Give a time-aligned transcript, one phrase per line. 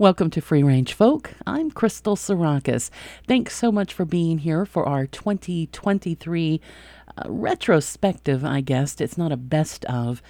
[0.00, 1.34] Welcome to Free Range Folk.
[1.46, 2.88] I'm Crystal Sarakas.
[3.28, 6.58] Thanks so much for being here for our 2023
[7.18, 8.98] uh, retrospective, I guess.
[8.98, 10.22] It's not a best of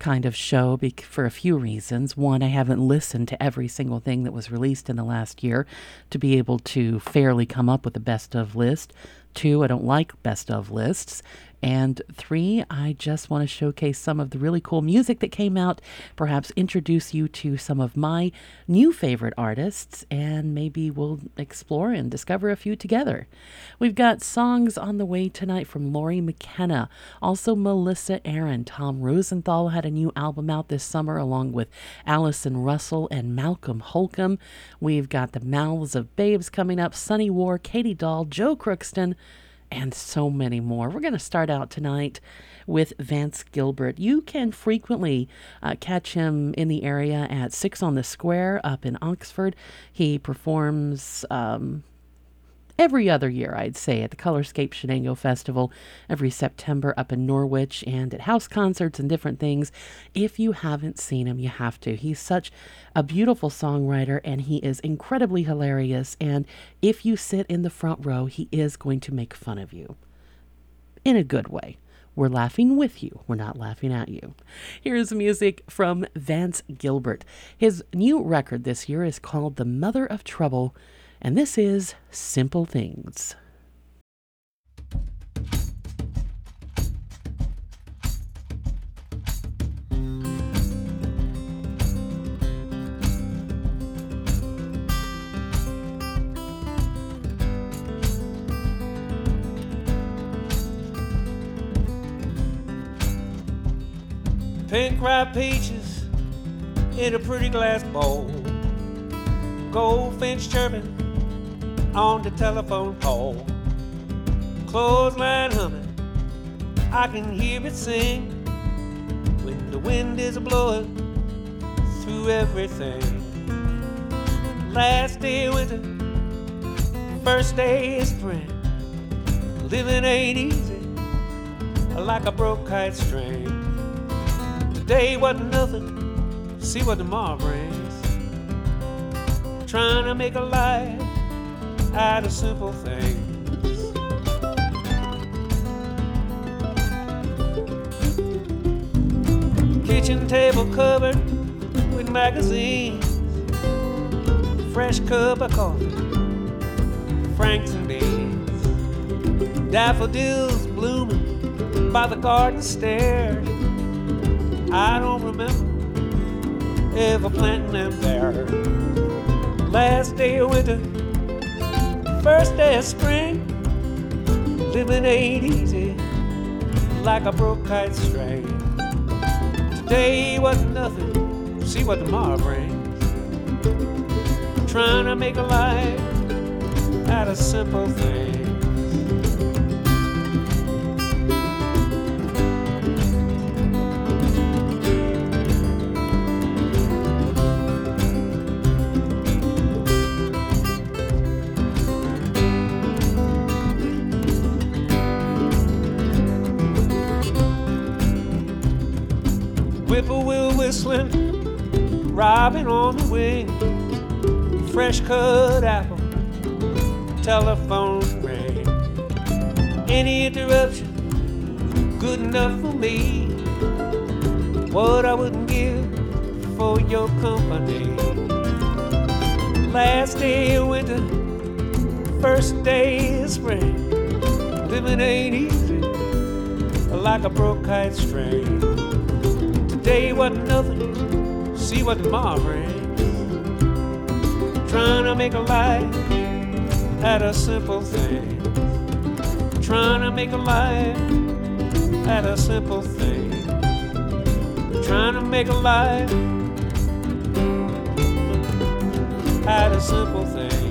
[0.00, 2.16] kind of show for a few reasons.
[2.16, 5.68] One, I haven't listened to every single thing that was released in the last year
[6.10, 8.92] to be able to fairly come up with a best of list.
[9.34, 11.22] Two, I don't like best of lists.
[11.62, 15.56] And three, I just want to showcase some of the really cool music that came
[15.56, 15.80] out,
[16.16, 18.32] perhaps introduce you to some of my
[18.66, 23.28] new favorite artists, and maybe we'll explore and discover a few together.
[23.78, 26.88] We've got songs on the way tonight from Lori McKenna,
[27.20, 28.64] also Melissa Aaron.
[28.64, 31.68] Tom Rosenthal had a new album out this summer along with
[32.04, 34.40] Allison Russell and Malcolm Holcombe.
[34.80, 39.14] We've got the Mouths of Babes coming up, Sunny War, Katy Doll, Joe Crookston
[39.72, 40.88] and so many more.
[40.88, 42.20] We're going to start out tonight
[42.66, 43.98] with Vance Gilbert.
[43.98, 45.28] You can frequently
[45.62, 49.56] uh, catch him in the area at Six on the Square up in Oxford.
[49.90, 51.84] He performs um,
[52.78, 55.72] every other year, I'd say, at the Colorscape Chenango Festival
[56.08, 59.72] every September up in Norwich and at house concerts and different things.
[60.14, 61.96] If you haven't seen him, you have to.
[61.96, 62.50] He's such
[62.94, 66.16] a beautiful songwriter and he is incredibly hilarious.
[66.20, 66.46] And
[66.80, 69.96] if you sit in the front row, he is going to make fun of you
[71.04, 71.78] in a good way.
[72.14, 73.20] We're laughing with you.
[73.26, 74.34] We're not laughing at you.
[74.82, 77.24] Here's music from Vance Gilbert.
[77.56, 80.76] His new record this year is called The Mother of Trouble
[81.24, 83.36] and this is Simple Things.
[104.68, 106.04] Pink ripe peaches
[106.98, 108.28] in a pretty glass bowl.
[109.70, 111.01] Goldfinch chirping
[111.94, 113.46] on the telephone pole.
[114.66, 115.88] Clothesline humming,
[116.90, 118.30] I can hear it sing
[119.44, 120.96] when the wind is blowing
[122.02, 123.02] through everything.
[124.72, 125.82] Last day of winter,
[127.24, 128.48] first day of spring.
[129.68, 130.80] Living ain't easy,
[131.94, 133.44] like a broke kite string.
[134.72, 138.00] Today wasn't nothing, see what tomorrow brings.
[139.70, 141.11] Trying to make a life
[141.94, 143.18] out of simple things.
[149.86, 151.16] Kitchen table covered
[151.94, 153.04] with magazines,
[154.72, 155.90] fresh cup of coffee,
[157.36, 163.46] franks and beans, daffodils blooming by the garden stairs.
[164.72, 168.46] I don't remember ever planting them there.
[169.68, 170.91] Last day of winter
[172.22, 173.44] first day of spring.
[174.72, 175.92] Living ain't easy,
[177.02, 178.46] like a broke kite string.
[179.76, 182.78] Today was nothing, see what tomorrow brings.
[184.70, 186.00] Trying to make a life
[187.08, 188.51] out of simple things.
[212.22, 213.48] Robin on the wing,
[214.68, 215.98] fresh cut apple,
[217.20, 218.64] telephone ring.
[219.90, 223.26] Any interruption, good enough for me.
[224.70, 225.84] What I wouldn't give
[226.56, 227.86] for your company.
[229.72, 231.02] Last day of winter,
[232.20, 233.90] first day of spring.
[234.68, 235.80] Living ain't easy,
[236.88, 238.60] like a broke kite string.
[239.66, 241.01] Today wasn't nothing,
[241.72, 243.00] see what tomorrow brings.
[244.70, 249.66] Trying to make a life out of simple things.
[249.66, 250.98] Trying to make a life
[252.08, 253.46] out of simple things.
[254.86, 256.12] Trying to make a life
[259.46, 260.61] out of simple things.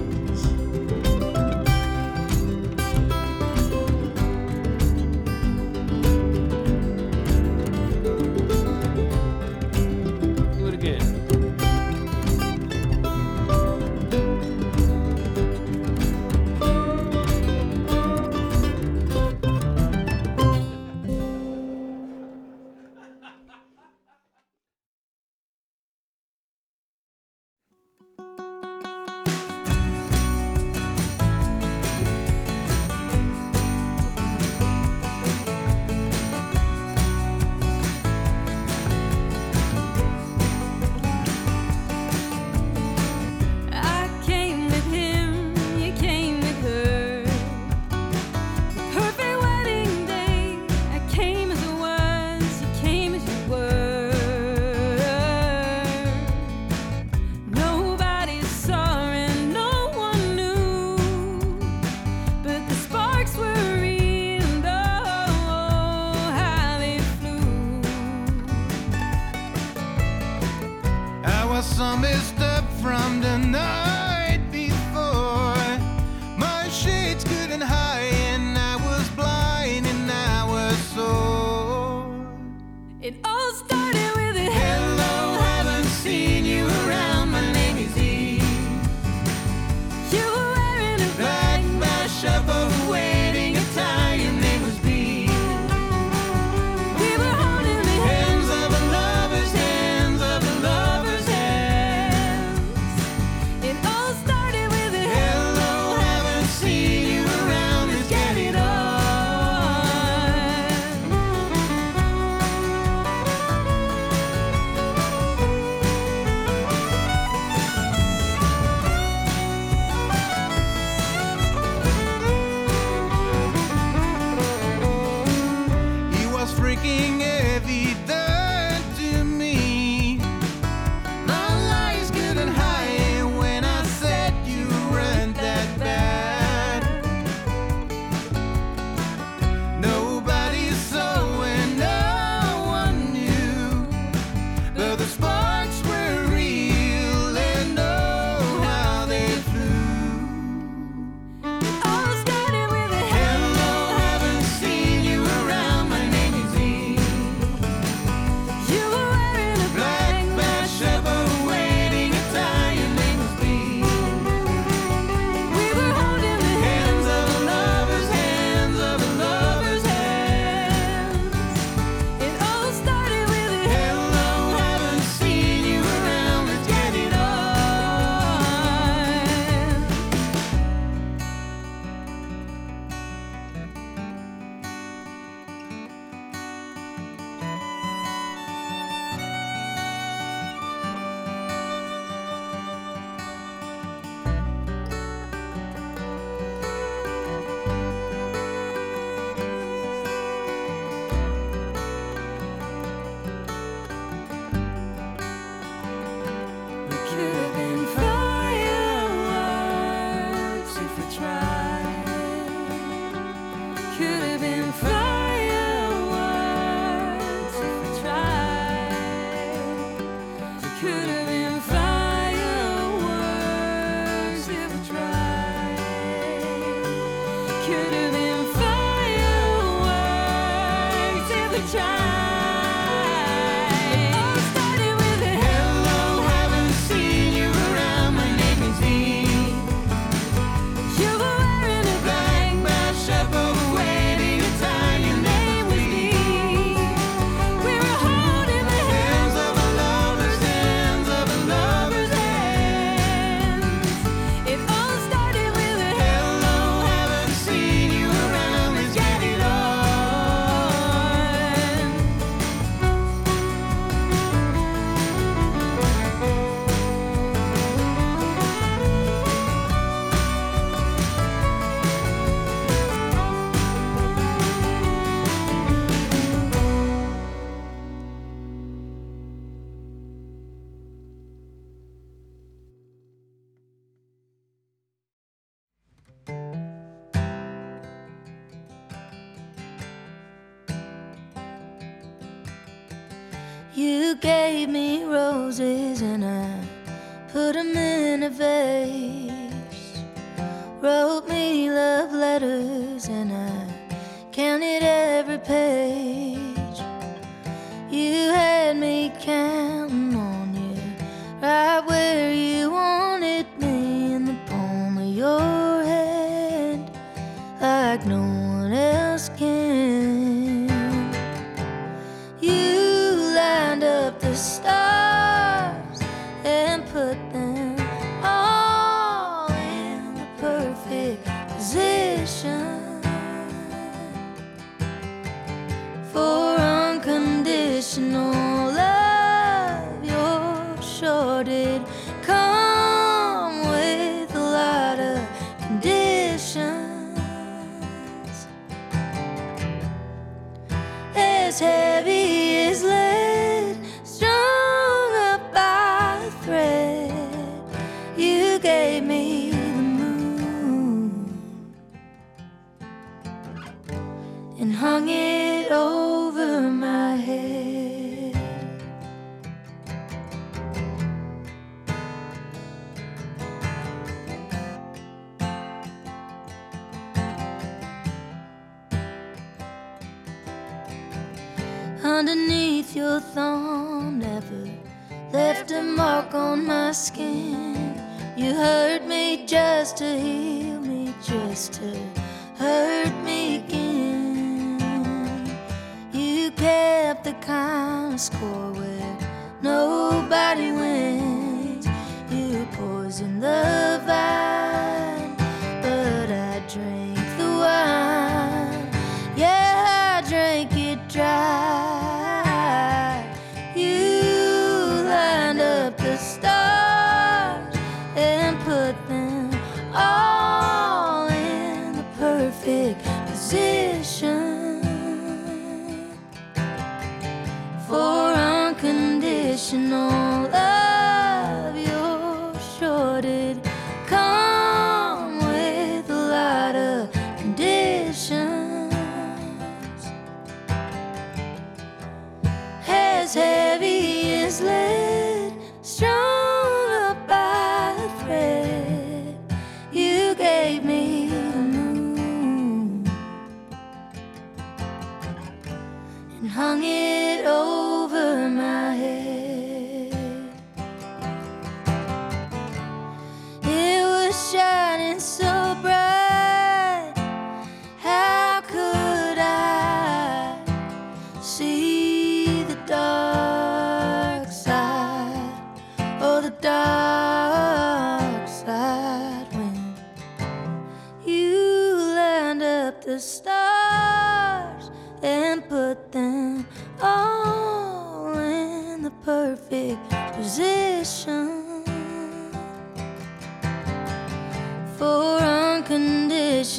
[398.22, 399.18] score where
[399.64, 401.88] nobody wins.
[402.30, 403.91] You poison the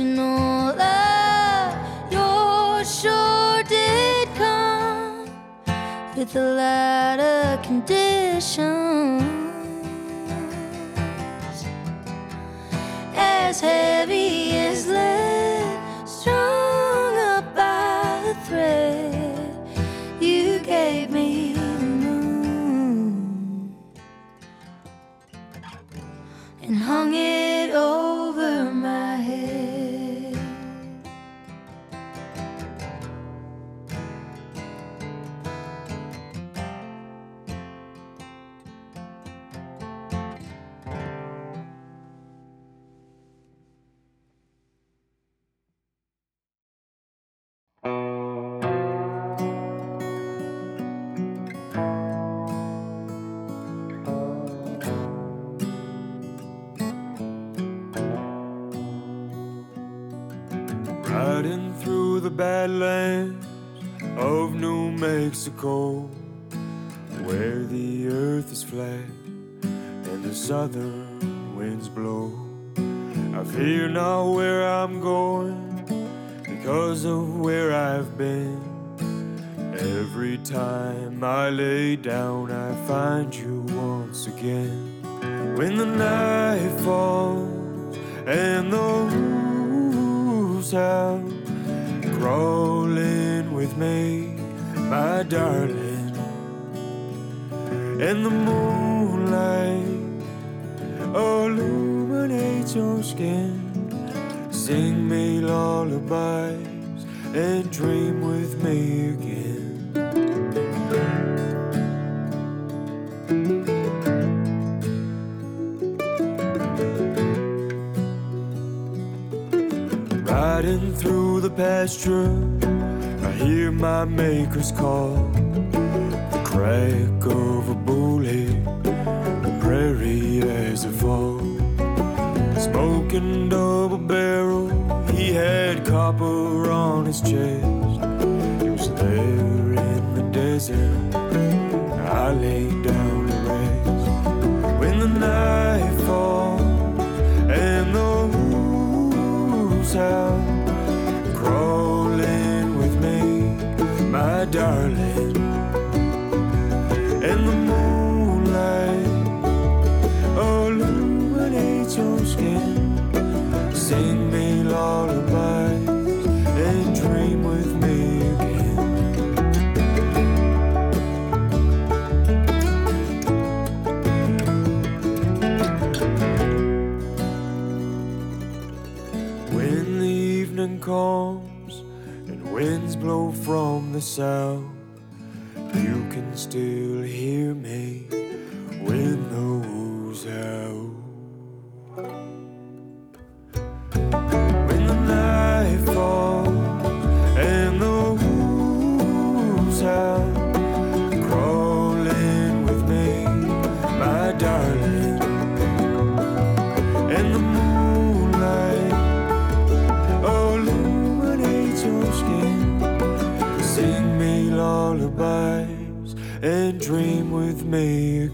[0.02, 1.76] unconditional love.
[2.11, 5.30] Yours sure did come
[6.16, 8.01] with a lot of conditions.
[62.42, 63.46] badlands
[64.16, 66.11] of New Mexico,
[67.26, 69.06] where the earth is flat
[69.62, 72.32] and the southern winds blow.
[73.38, 75.62] I fear not where I'm going
[76.42, 78.61] because of where I've been.
[80.00, 84.80] Every time I lay down, I find you once again.
[85.56, 87.96] When the night falls
[88.26, 91.31] and the roofs howl
[92.23, 94.37] rolling with me,
[94.75, 96.17] my darling.
[98.00, 99.83] And the moonlight
[101.14, 103.61] illuminates your skin.
[104.50, 109.41] Sing me lullabies and dream with me again.
[121.56, 122.30] pasture.
[123.23, 125.16] I hear my maker's call.
[126.32, 131.42] The crack of a bullet, the prairie as it falls.
[132.62, 134.68] Smoking double barrel,
[135.09, 137.64] he had copper on his chest.
[138.62, 141.14] He was there in the desert.
[141.14, 144.78] I lay down to rest.
[144.78, 146.61] When the night falls
[147.50, 150.51] and the wolves howl.
[154.52, 155.35] darling.
[157.25, 159.06] And the moonlight
[160.37, 163.73] illuminates your skin.
[163.73, 165.88] Sing me lullabies
[166.68, 168.76] and dream with me again.
[179.54, 181.41] When the evening comes.
[184.02, 184.68] So
[185.75, 188.01] You can still hear me.
[217.73, 218.31] make.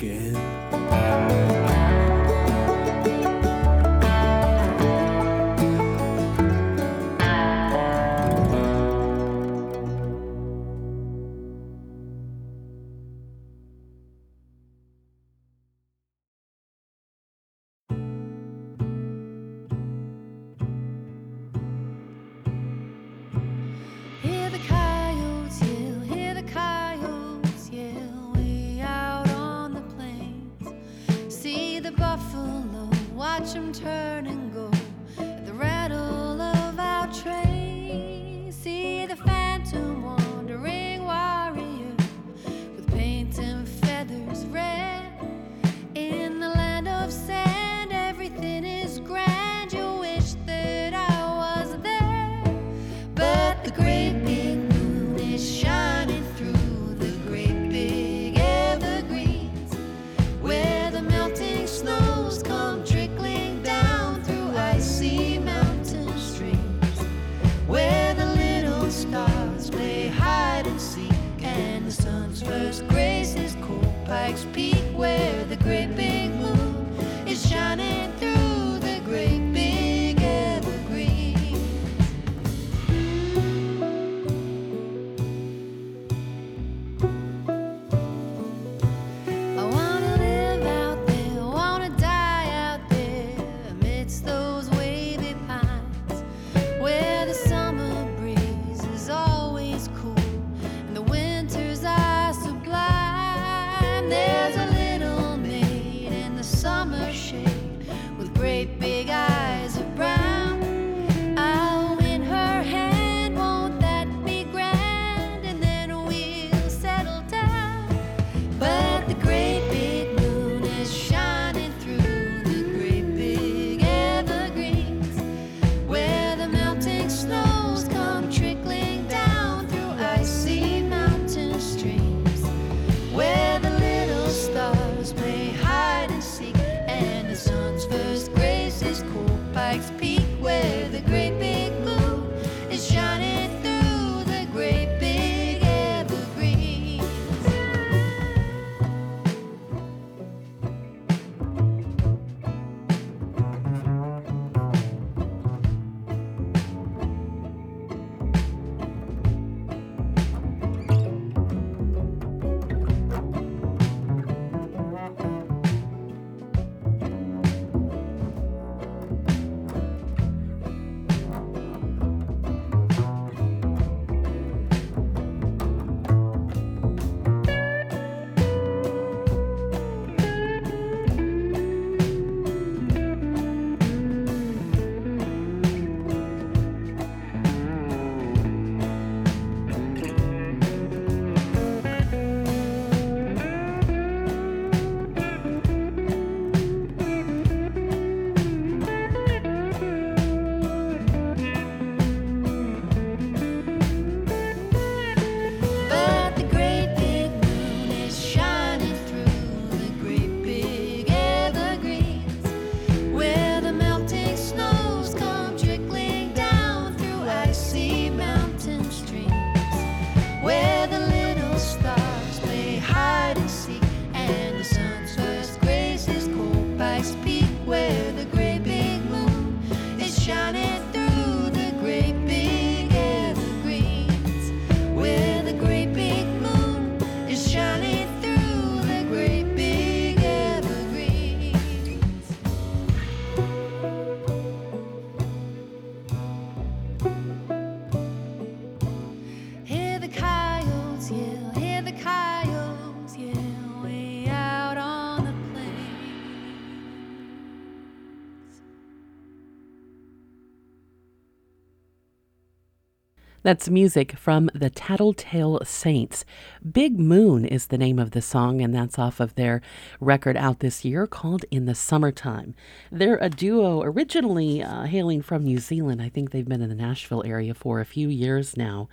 [263.49, 266.27] That's music from the Tattletale Saints.
[266.71, 269.63] Big Moon is the name of the song, and that's off of their
[270.01, 272.55] record out this year called In the Summertime.
[272.93, 276.03] They're a duo originally uh, hailing from New Zealand.
[276.03, 278.91] I think they've been in the Nashville area for a few years now.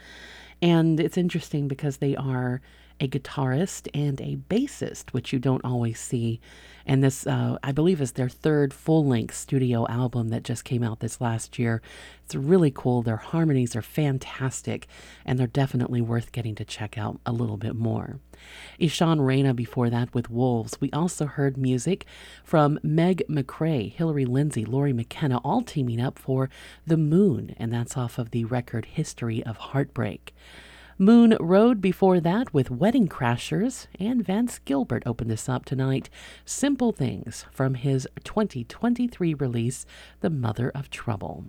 [0.61, 2.61] And it's interesting because they are
[3.01, 6.39] a guitarist and a bassist, which you don't always see
[6.85, 10.83] and this, uh, I believe, is their third full length studio album that just came
[10.83, 11.81] out this last year.
[12.23, 13.01] It's really cool.
[13.01, 14.87] Their harmonies are fantastic,
[15.25, 18.19] and they're definitely worth getting to check out a little bit more.
[18.79, 20.79] Ishan Reyna before that with Wolves.
[20.79, 22.05] We also heard music
[22.43, 26.49] from Meg McRae, Hillary Lindsey, Lori McKenna, all teaming up for
[26.85, 30.33] The Moon, and that's off of the record History of Heartbreak.
[30.97, 36.10] Moon Road before that with Wedding Crashers, and Vance Gilbert opened us up tonight.
[36.45, 39.86] Simple Things from his 2023 release,
[40.21, 41.47] The Mother of Trouble.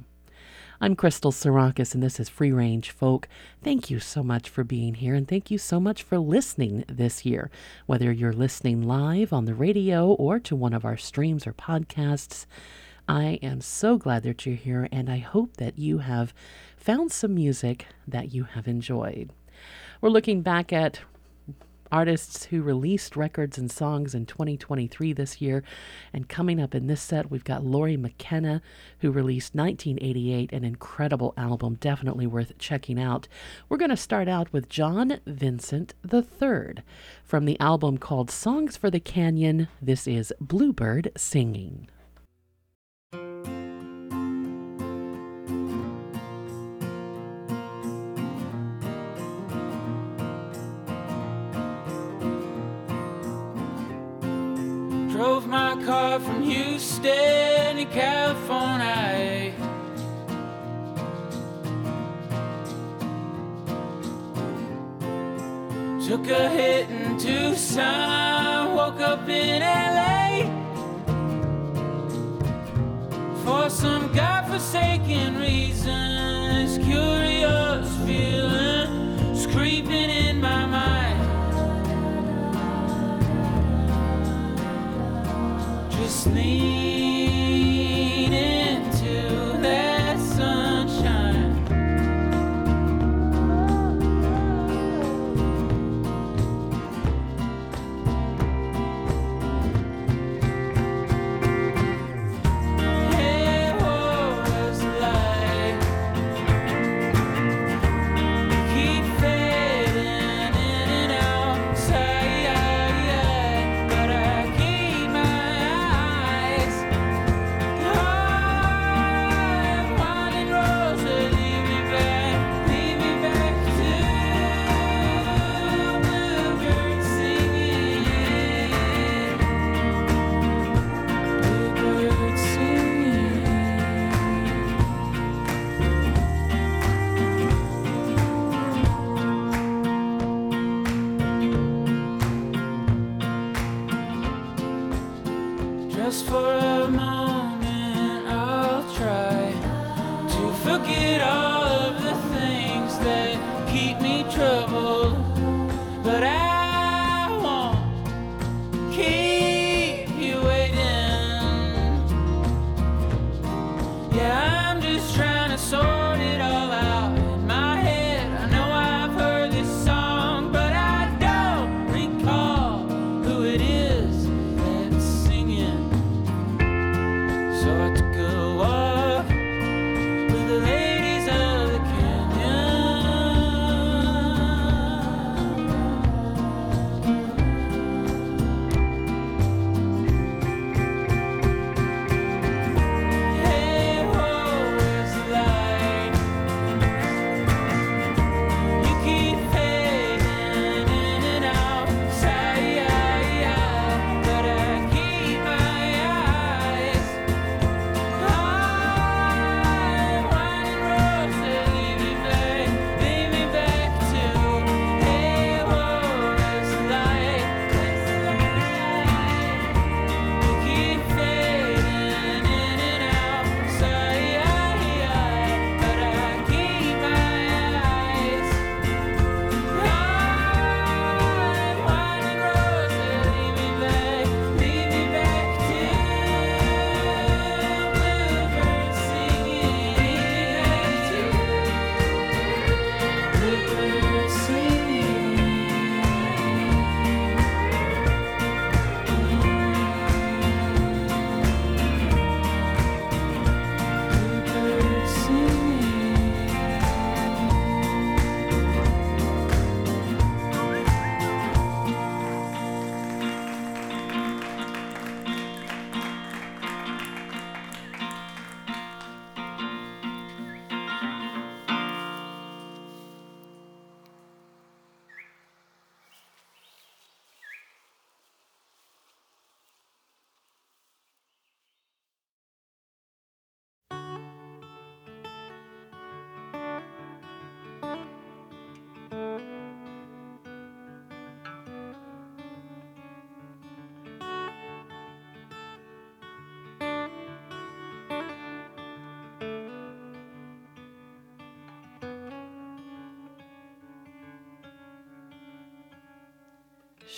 [0.80, 3.28] I'm Crystal Sarakas, and this is Free Range Folk.
[3.62, 7.24] Thank you so much for being here, and thank you so much for listening this
[7.24, 7.48] year.
[7.86, 12.46] Whether you're listening live on the radio or to one of our streams or podcasts,
[13.08, 16.34] I am so glad that you're here, and I hope that you have
[16.86, 19.32] found some music that you have enjoyed.
[20.00, 21.00] We're looking back at
[21.90, 25.64] artists who released records and songs in 2023 this year.
[26.12, 28.62] And coming up in this set, we've got Lori McKenna,
[29.00, 33.26] who released 1988, an incredible album, definitely worth checking out.
[33.68, 36.84] We're going to start out with John Vincent III
[37.24, 39.66] from the album called Songs for the Canyon.
[39.82, 41.88] This is Bluebird Singing.
[57.06, 59.52] Houston to California.
[66.06, 69.95] Took a hit in Tucson, woke up in LA.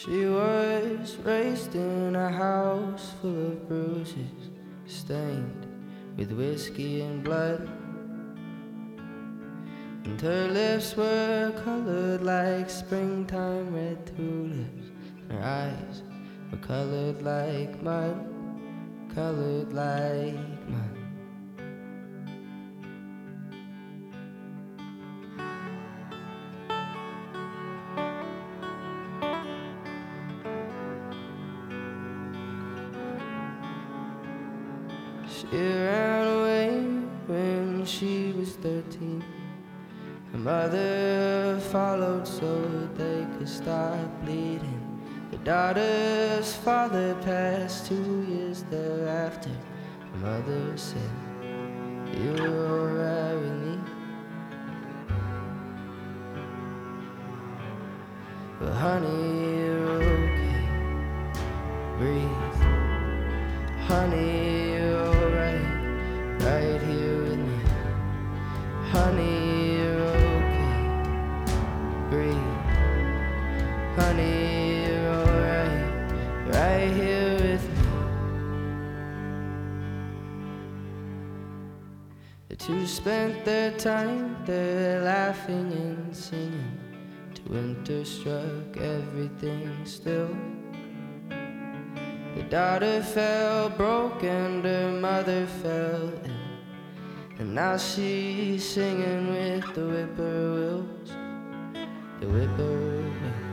[0.04, 4.50] She was raised in a house full of bruises,
[4.86, 5.66] stained
[6.16, 7.68] with whiskey and blood.
[10.04, 14.92] And her lips were colored like springtime red tulips.
[15.30, 16.04] Her eyes
[16.52, 18.24] were colored like mud,
[19.12, 20.47] colored like
[43.48, 44.84] start bleeding.
[45.30, 49.50] The daughter's father passed two years thereafter.
[50.20, 51.10] Mother said,
[52.12, 53.78] You're alright with me.
[58.60, 59.47] But honey,
[82.98, 86.76] spent their time there laughing and singing
[87.32, 90.34] till winter struck everything still.
[92.34, 96.48] The daughter fell broke and her mother fell ill.
[97.38, 101.10] And now she's singing with the whippoorwills,
[102.18, 103.47] the whippoorwills.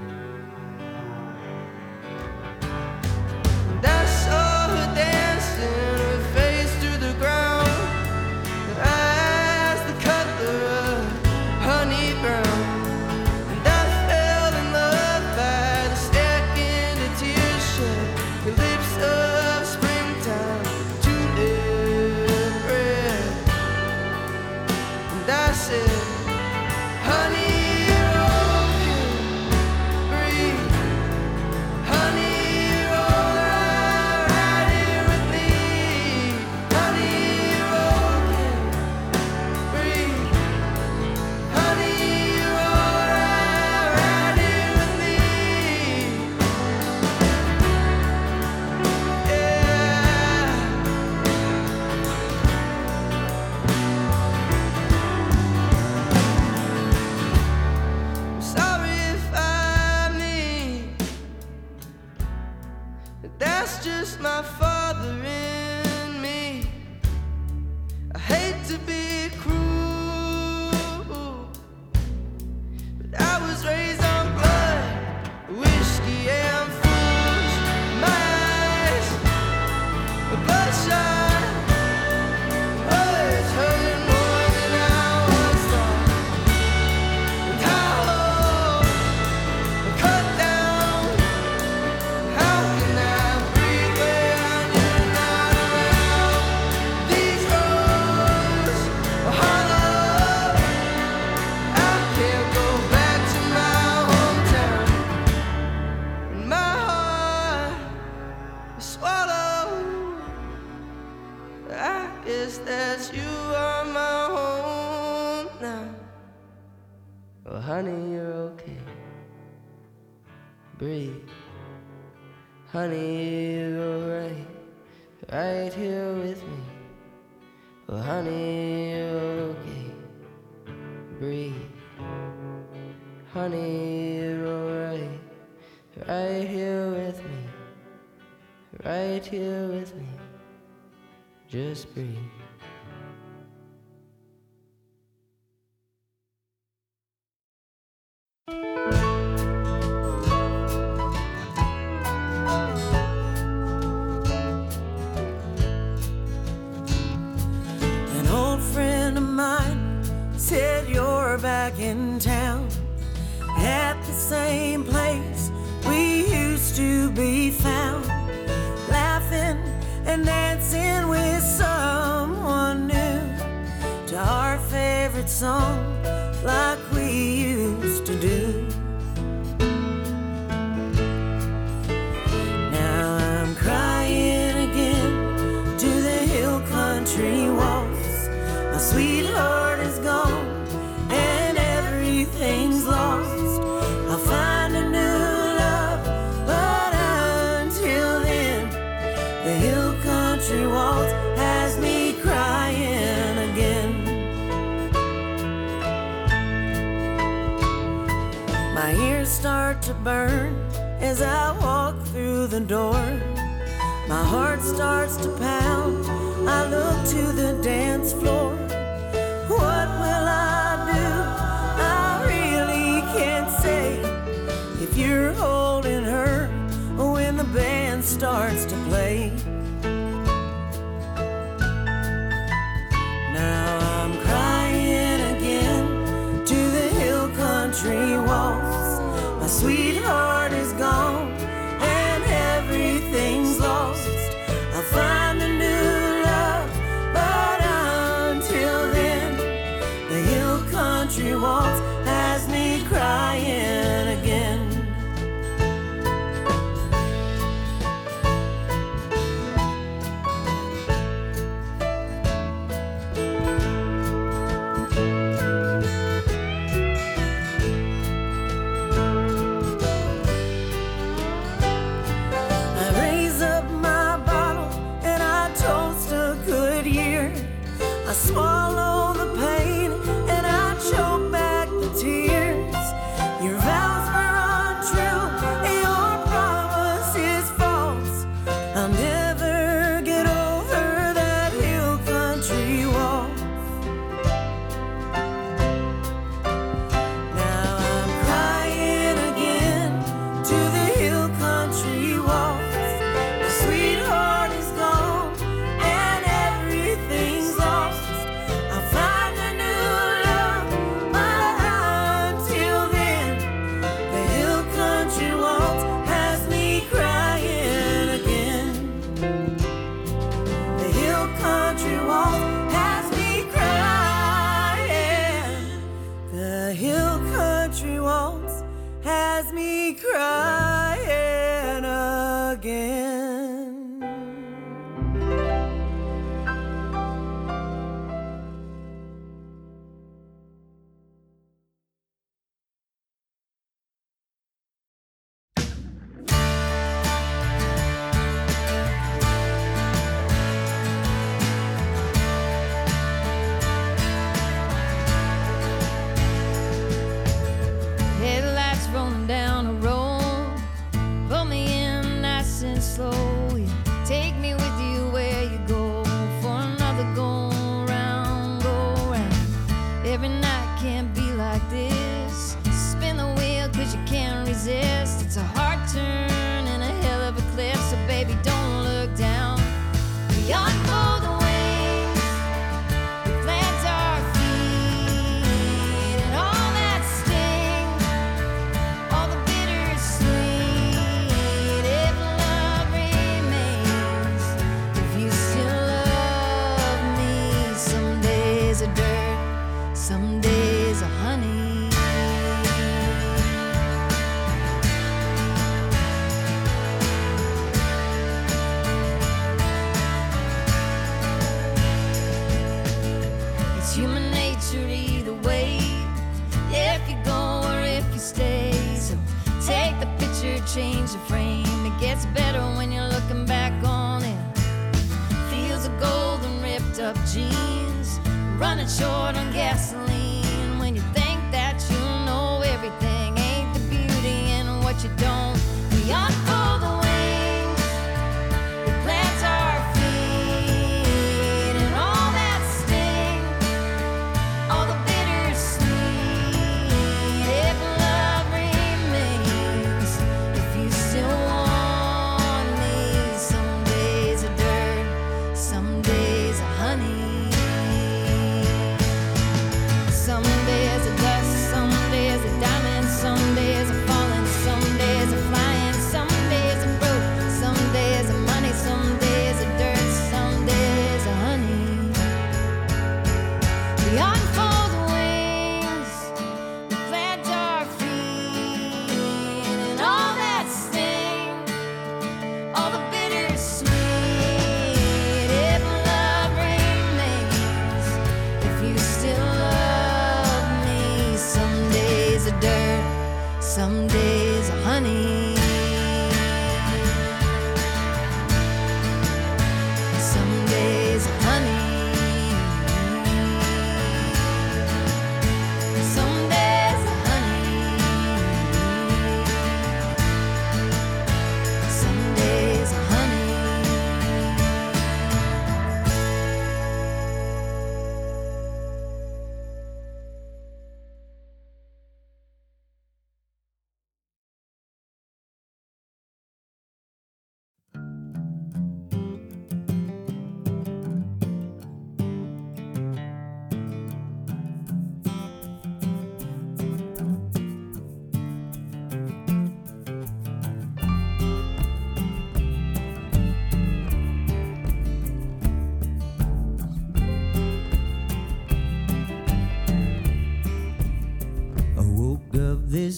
[122.86, 124.48] honey, you're right,
[125.32, 126.60] right here with me.
[127.88, 129.92] Well, honey, you're okay.
[131.18, 131.54] Breathe.
[133.34, 135.20] Honey, you're alright,
[136.08, 137.40] right here with me.
[138.84, 140.08] Right here with me.
[141.50, 142.25] Just breathe.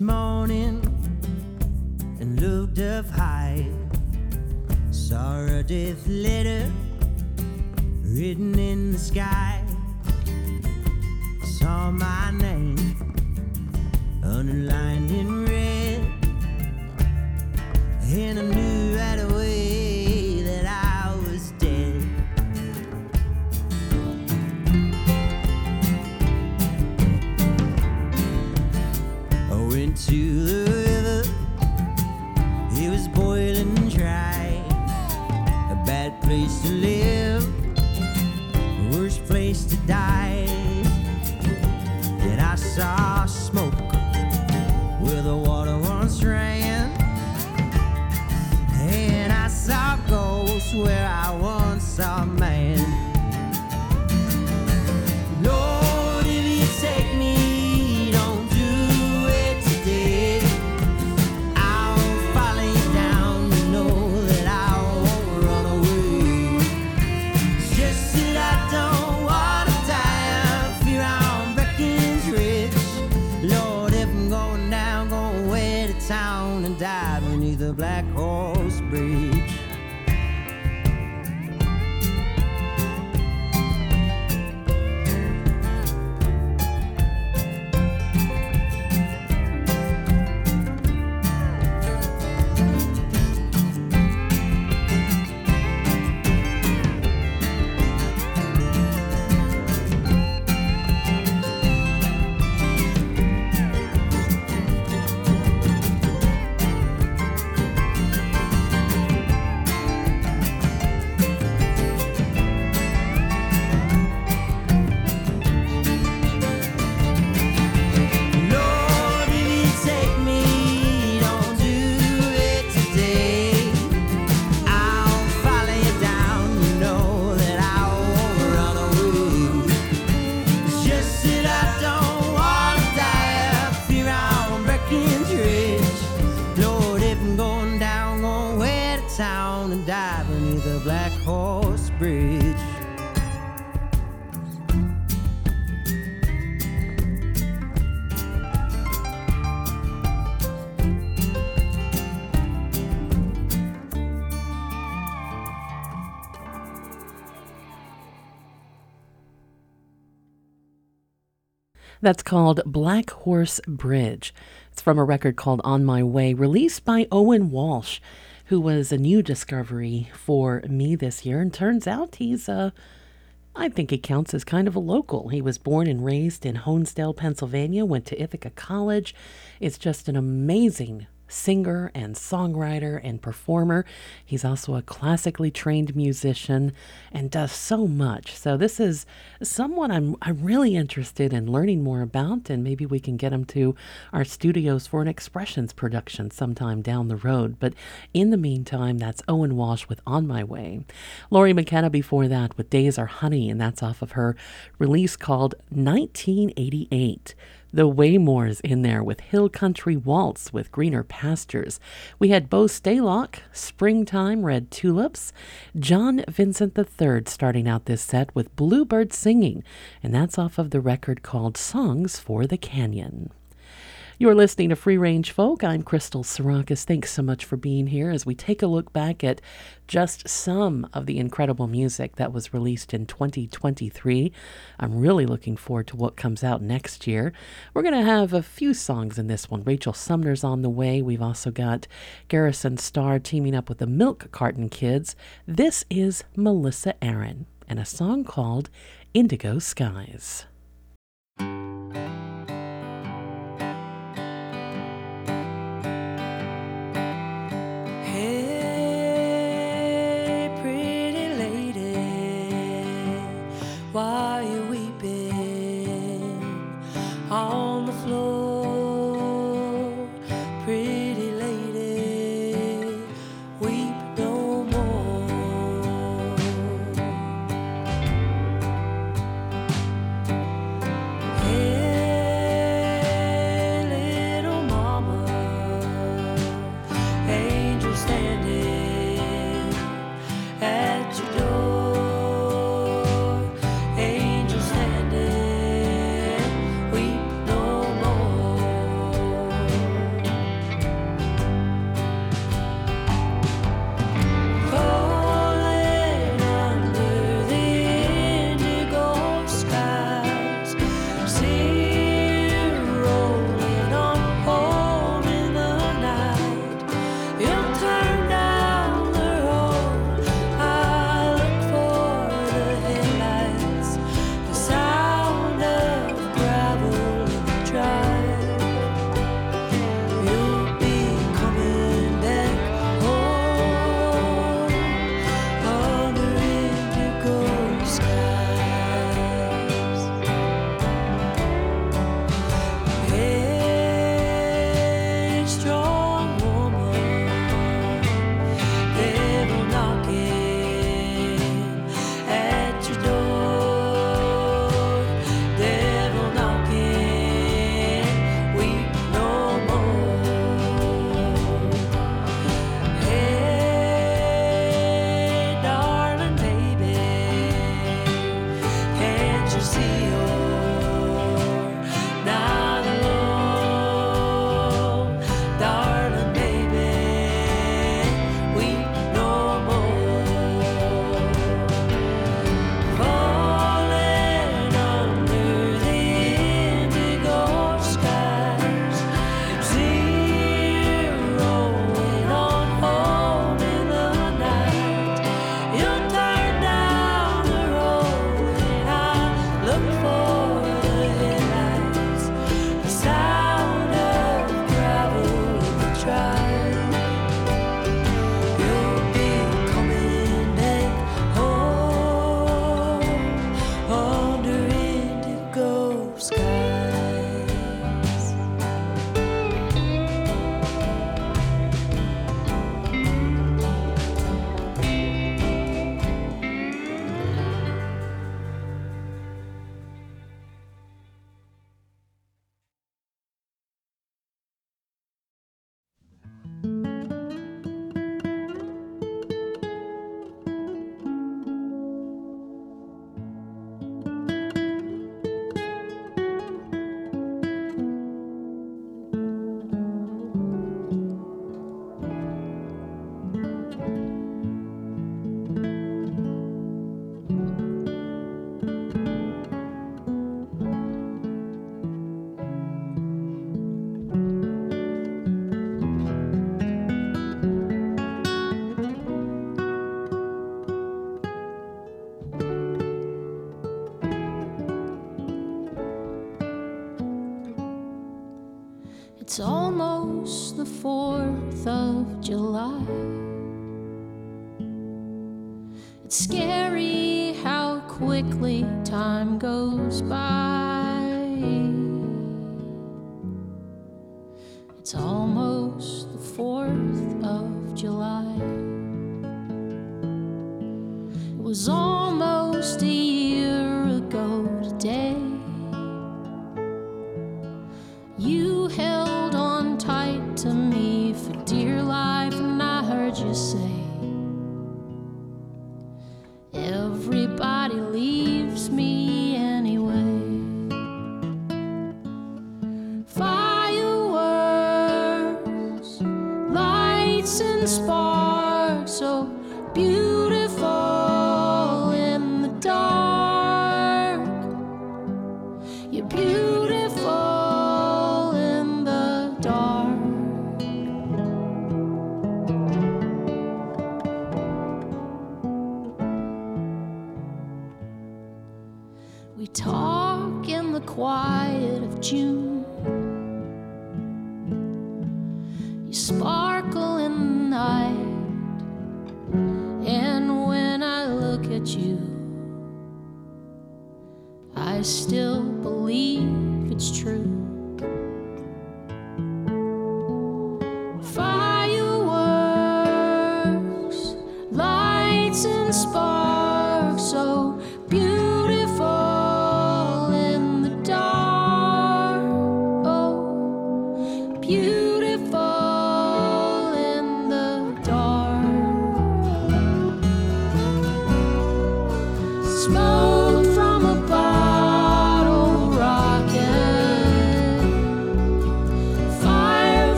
[0.00, 0.80] Morning
[2.20, 3.66] and looked up high.
[4.90, 6.72] Saw a death letter
[8.04, 9.62] written in the sky.
[11.58, 12.49] Saw my name
[162.02, 164.32] That's called Black Horse Bridge.
[164.72, 168.00] It's from a record called On My Way, released by Owen Walsh,
[168.46, 171.42] who was a new discovery for me this year.
[171.42, 172.72] And turns out he's a,
[173.54, 175.28] I think he counts as kind of a local.
[175.28, 179.14] He was born and raised in Honesdale, Pennsylvania, went to Ithaca College.
[179.60, 183.84] It's just an amazing singer and songwriter and performer.
[184.24, 186.72] He's also a classically trained musician
[187.12, 188.34] and does so much.
[188.36, 189.06] So this is
[189.42, 193.44] someone I'm I'm really interested in learning more about and maybe we can get him
[193.46, 193.74] to
[194.12, 197.56] our studios for an expressions production sometime down the road.
[197.58, 197.74] But
[198.12, 200.80] in the meantime, that's Owen Walsh with On My Way.
[201.30, 204.36] Lori McKenna before that with Days Are Honey and that's off of her
[204.78, 207.34] release called 1988
[207.72, 211.80] the Waymores in there with Hill Country Waltz with Greener Pastures.
[212.18, 215.32] We had Bo Staylock, Springtime Red Tulips,
[215.78, 219.62] John Vincent III starting out this set with Bluebird Singing,
[220.02, 223.30] and that's off of the record called Songs for the Canyon.
[224.20, 225.64] You're listening to Free Range Folk.
[225.64, 226.84] I'm Crystal Sarakas.
[226.84, 229.40] Thanks so much for being here as we take a look back at
[229.88, 234.30] just some of the incredible music that was released in 2023.
[234.78, 237.32] I'm really looking forward to what comes out next year.
[237.72, 239.64] We're going to have a few songs in this one.
[239.64, 241.00] Rachel Sumner's on the way.
[241.00, 241.86] We've also got
[242.28, 245.16] Garrison Starr teaming up with the Milk Carton Kids.
[245.46, 248.68] This is Melissa Aaron and a song called
[249.14, 250.44] Indigo Skies.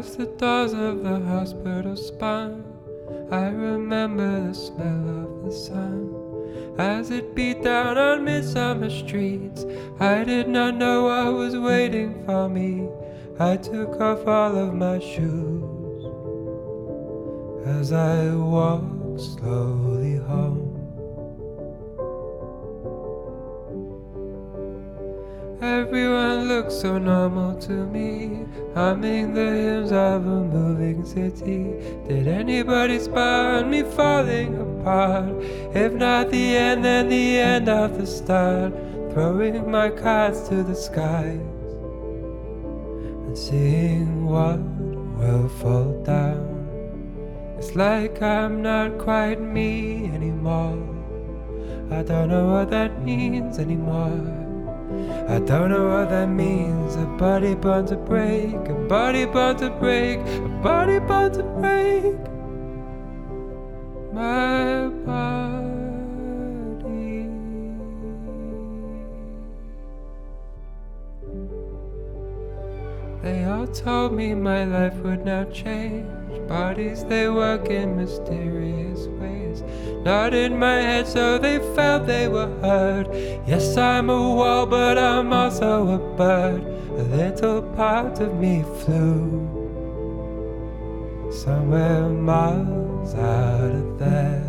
[0.00, 2.64] As the doors of the hospital spun,
[3.30, 6.14] I remember the smell of the sun.
[6.78, 9.66] As it beat down on midsummer streets,
[9.98, 12.88] I did not know what was waiting for me.
[13.38, 16.02] I took off all of my shoes
[17.66, 19.99] as I walked slowly
[26.70, 31.74] so normal to me, humming the hymns of a moving city.
[32.08, 35.34] Did anybody spot me falling apart?
[35.74, 38.72] If not the end, then the end of the start.
[39.12, 41.40] Throwing my cards to the skies
[43.26, 44.60] and seeing what
[45.18, 46.68] will fall down.
[47.58, 50.78] It's like I'm not quite me anymore.
[51.90, 54.39] I don't know what that means anymore.
[55.28, 56.96] I don't know what that means.
[56.96, 62.18] A body bound to break, a body bound to break, a body bound to break.
[64.12, 65.70] My body.
[73.22, 76.08] They all told me my life would now change.
[76.48, 79.39] Bodies they work in mysterious ways.
[80.04, 83.08] Not in my head, so they felt they were heard.
[83.46, 86.62] Yes, I'm a wall, but I'm also a bird.
[86.98, 89.46] A little part of me flew
[91.30, 94.42] somewhere miles out of there.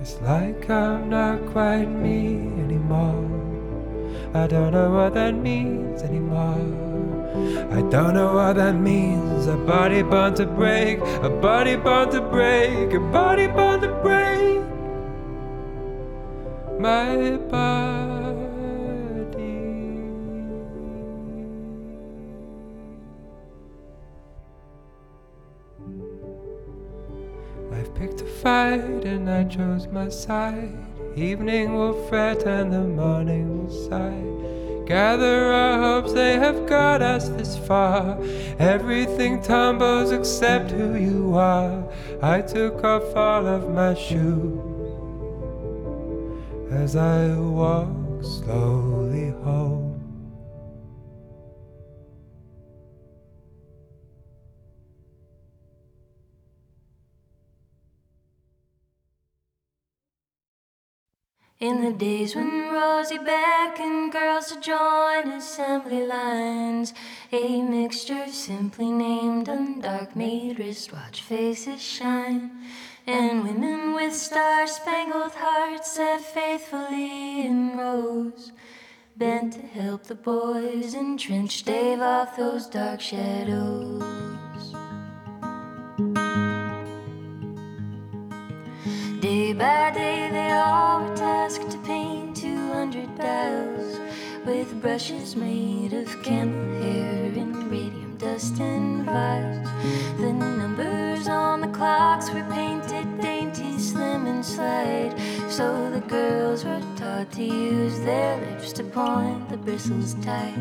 [0.00, 3.28] It's like I'm not quite me anymore.
[4.34, 6.91] I don't know what that means anymore.
[7.34, 9.46] I don't know what that means.
[9.46, 14.60] A body bound to break, a body bound to break, a body bound to break.
[16.78, 18.42] My body.
[27.72, 30.76] I've picked a fight and I chose my side.
[31.16, 34.51] Evening will fret and the morning will sigh.
[34.86, 38.18] Gather our hopes, they have got us this far.
[38.58, 41.84] Everything tumbles except who you are.
[42.20, 44.58] I took off all of my shoes
[46.72, 47.88] as I walk
[48.22, 49.91] slowly home.
[61.62, 66.92] In the days when Rosie beckoned girls to join assembly lines,
[67.30, 72.50] a mixture simply named and dark made wristwatch faces shine.
[73.06, 78.50] And women with star spangled hearts sat faithfully in rows,
[79.16, 84.02] bent to help the boys entrenched stave off those dark shadows.
[89.20, 90.21] Day by day,
[91.58, 94.00] to paint 200 dials
[94.46, 99.68] with brushes made of camel hair and radium dust and vials.
[100.16, 105.14] The numbers on the clocks were painted dainty, slim, and slight,
[105.50, 110.56] so the girls were taught to use their lips to point the bristles tight.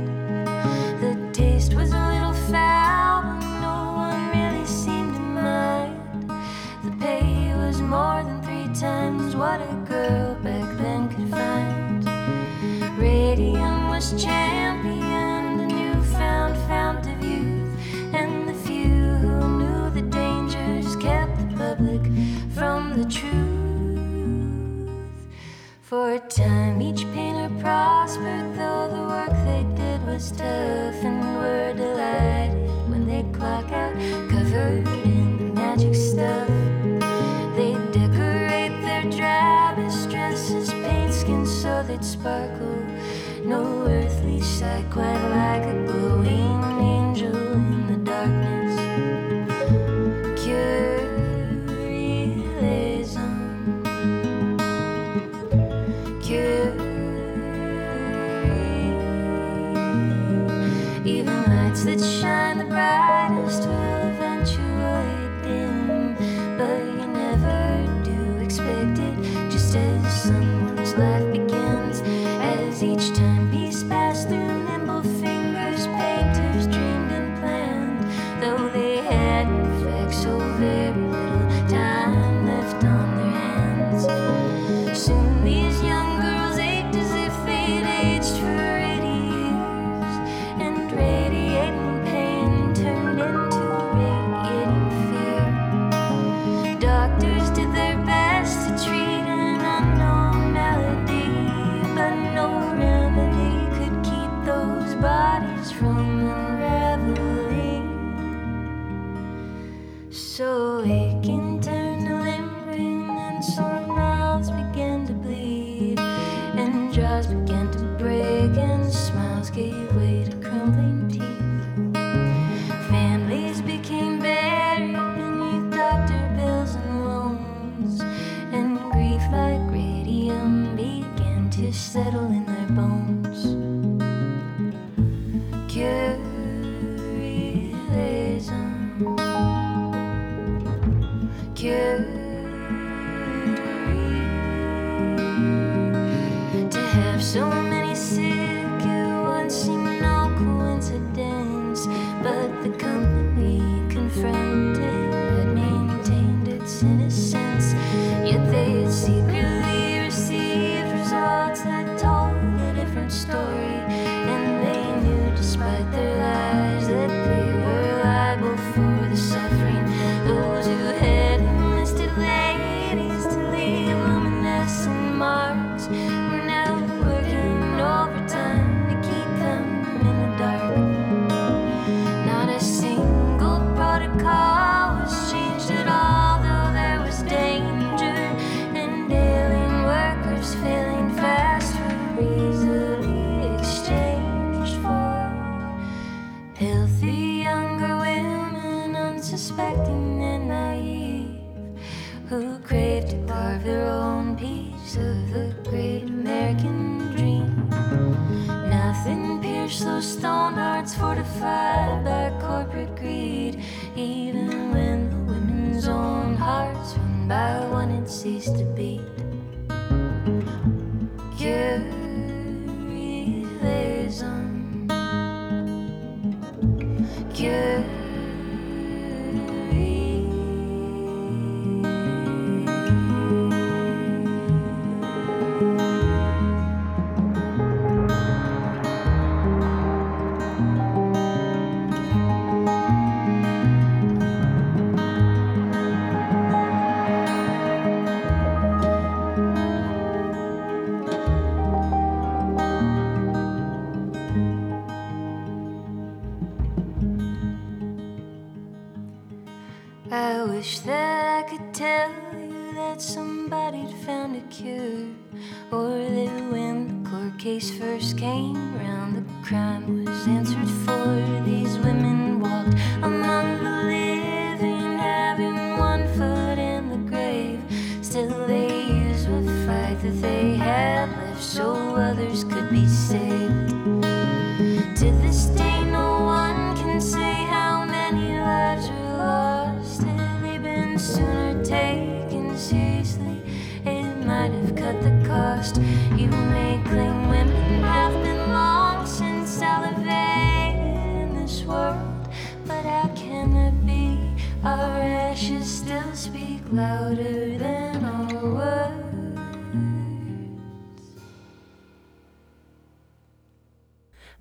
[0.99, 6.29] The taste was a little foul, but no one really seemed to mind.
[6.83, 10.40] The pay was more than three times what a girl
[14.17, 17.73] Championed, a newfound fount of youth,
[18.13, 22.01] and the few who knew the dangers kept the public
[22.53, 23.31] from the truth.
[25.81, 31.73] For a time, each painter prospered, though the work they did was tough, and were
[31.73, 33.93] delighted when they'd clock out
[34.29, 36.49] covered in the magic stuff.
[37.55, 42.90] They decorate their drabbest dresses, paint skins so they'd sparkle.
[43.43, 48.75] No earthly sight, quite like a glowing angel in the darkness.
[50.43, 51.21] Curialism.
[56.21, 56.79] Curious.
[61.03, 63.40] Even lights that shine the brightest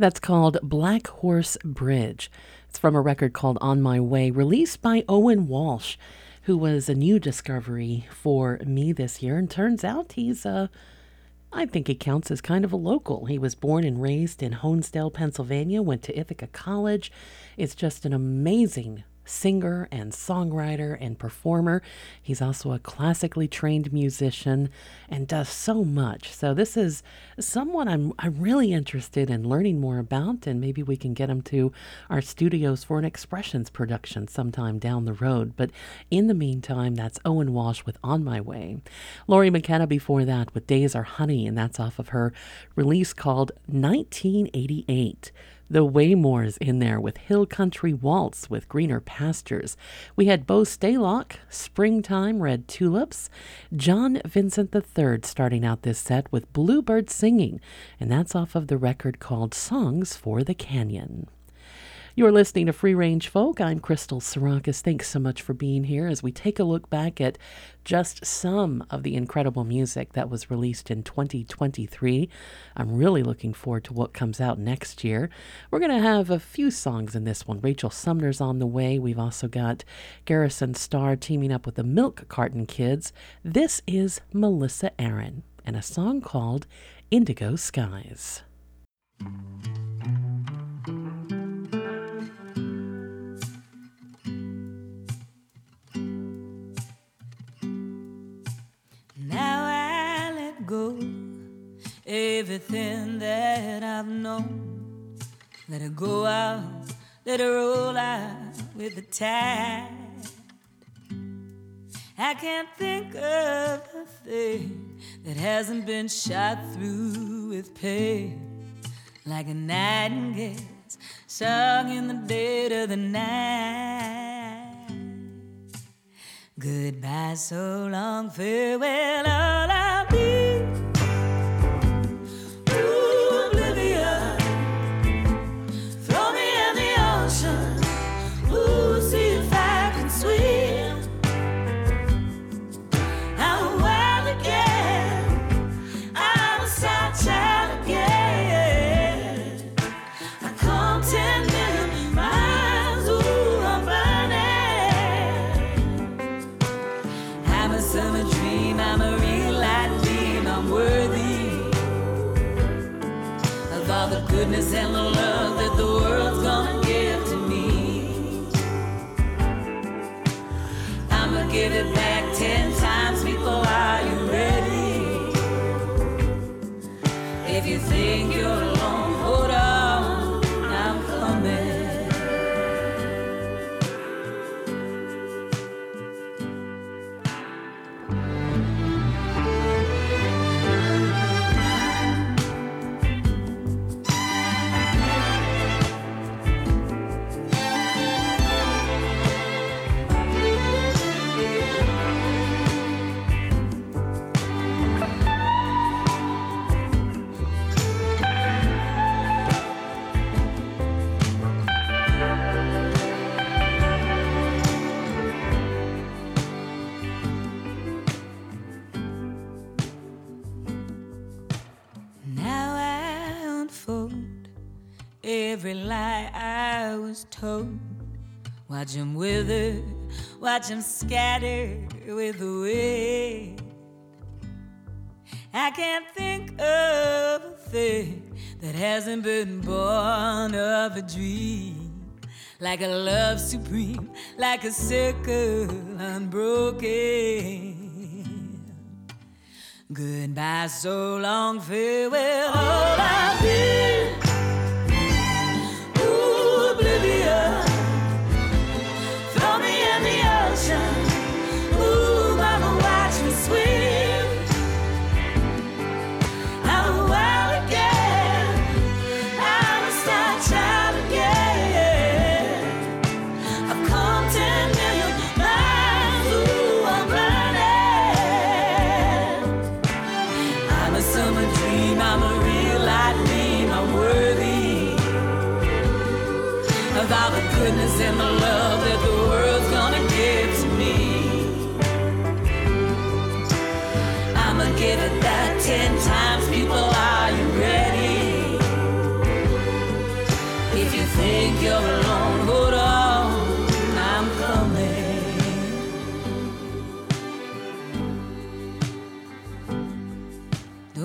[0.00, 2.30] That's called Black Horse Bridge.
[2.70, 5.98] It's from a record called On My Way, released by Owen Walsh,
[6.44, 9.36] who was a new discovery for me this year.
[9.36, 10.70] And turns out he's a,
[11.52, 13.26] I think he counts as kind of a local.
[13.26, 17.12] He was born and raised in Honesdale, Pennsylvania, went to Ithaca College.
[17.58, 21.82] It's just an amazing singer and songwriter and performer.
[22.20, 24.70] He's also a classically trained musician
[25.08, 26.32] and does so much.
[26.32, 27.02] So this is
[27.38, 31.42] someone I'm I'm really interested in learning more about and maybe we can get him
[31.42, 31.72] to
[32.08, 35.54] our studios for an expressions production sometime down the road.
[35.56, 35.70] But
[36.10, 38.78] in the meantime, that's Owen Walsh with On My Way.
[39.26, 42.32] Lori McKenna before that with Days Are Honey and that's off of her
[42.74, 45.32] release called 1988
[45.70, 49.76] the Waymores in there with Hill Country Waltz with Greener Pastures.
[50.16, 53.30] We had Bo Staylock, Springtime Red Tulips,
[53.74, 57.60] John Vincent III starting out this set with Bluebird Singing,
[58.00, 61.28] and that's off of the record called Songs for the Canyon.
[62.20, 63.62] You're listening to Free Range Folk.
[63.62, 64.82] I'm Crystal Sarakas.
[64.82, 67.38] Thanks so much for being here as we take a look back at
[67.82, 72.28] just some of the incredible music that was released in 2023.
[72.76, 75.30] I'm really looking forward to what comes out next year.
[75.70, 77.58] We're going to have a few songs in this one.
[77.62, 78.98] Rachel Sumner's on the way.
[78.98, 79.82] We've also got
[80.26, 83.14] Garrison Starr teaming up with the Milk Carton Kids.
[83.42, 86.66] This is Melissa Aaron and a song called
[87.10, 88.42] Indigo Skies.
[100.70, 100.96] go.
[102.06, 105.18] Everything that I've known,
[105.68, 106.62] let it go out,
[107.26, 109.88] let it roll out with the tide.
[112.16, 118.64] I can't think of a thing that hasn't been shot through with pain,
[119.26, 120.54] like a nightingale
[121.26, 124.20] sung in the dead of the night.
[126.58, 130.39] Goodbye, so long, farewell, all I'll be.
[164.50, 164.74] mas
[225.50, 227.76] every lie I was told.
[228.68, 229.82] Watch them wither,
[230.40, 231.76] watch them scatter
[232.06, 233.60] with the wind.
[235.52, 242.12] I can't think of a thing that hasn't been born of a dream.
[242.60, 246.86] Like a love supreme, like a circle unbroken.
[249.92, 254.29] Goodbye, so long, farewell, all I've been.
[260.70, 260.99] reason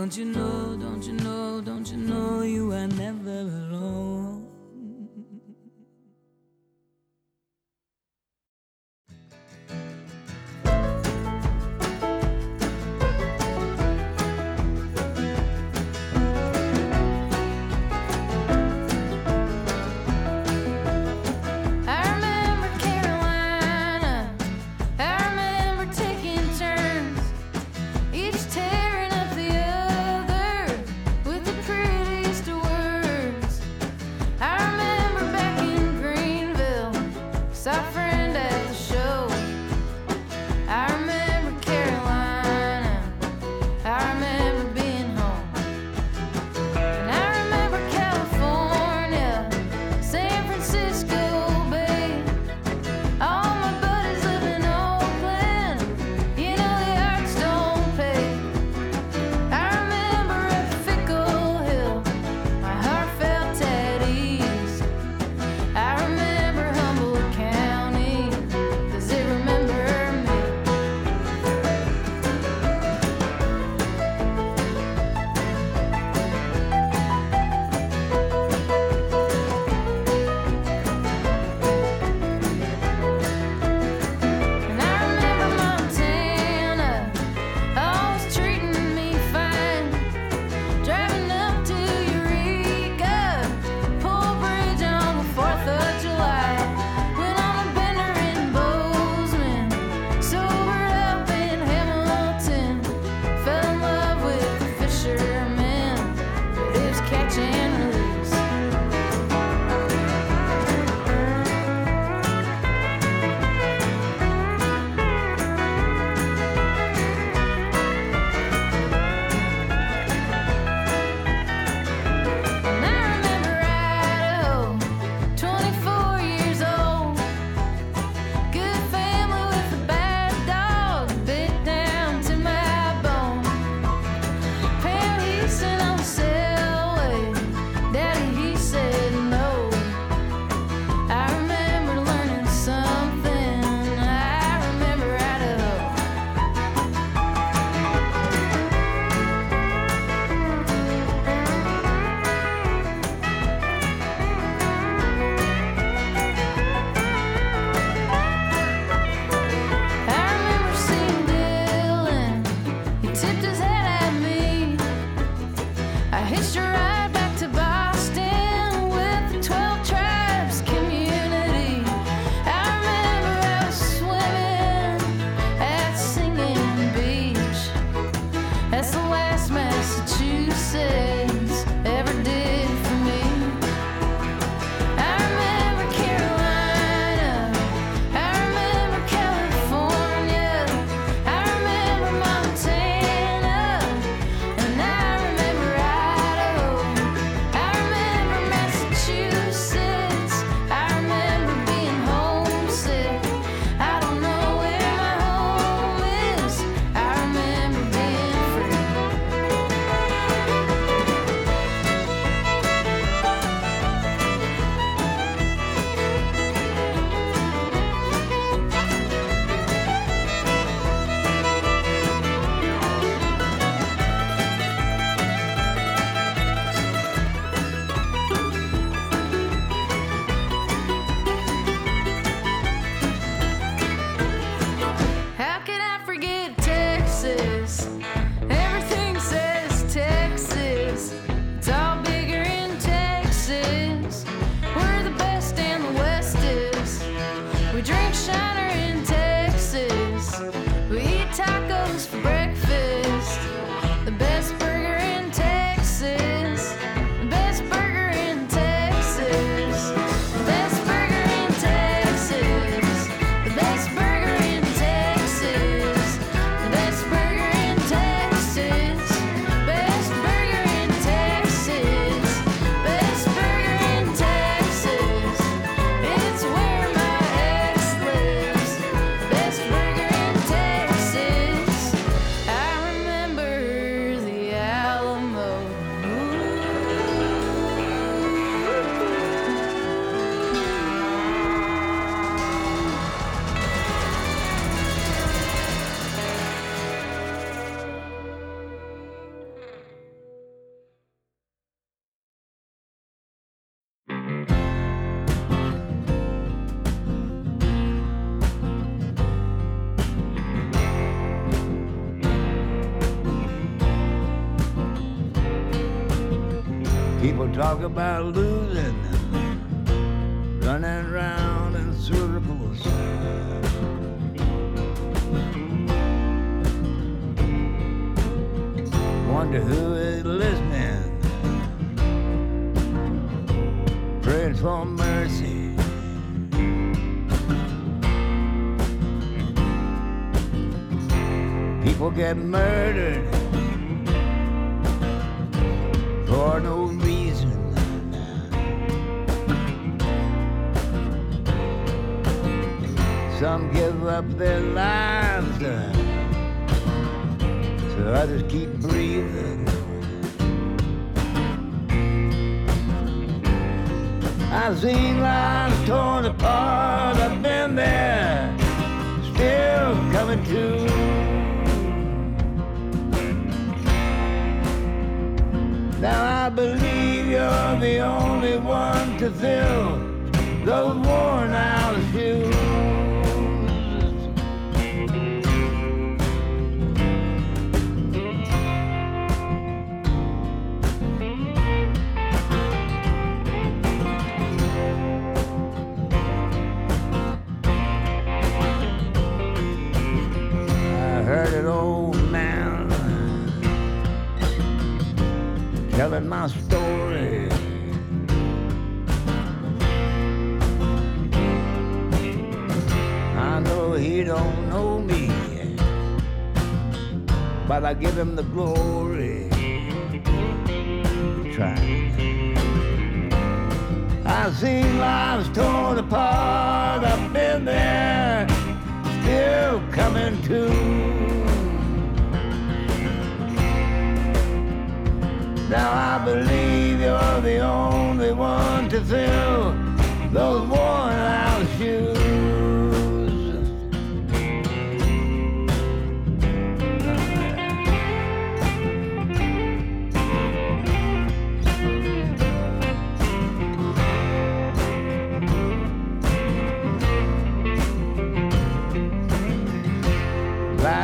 [0.05, 3.64] Don't you know, don't you know, don't you know you are never alone?
[317.95, 318.54] by Lou.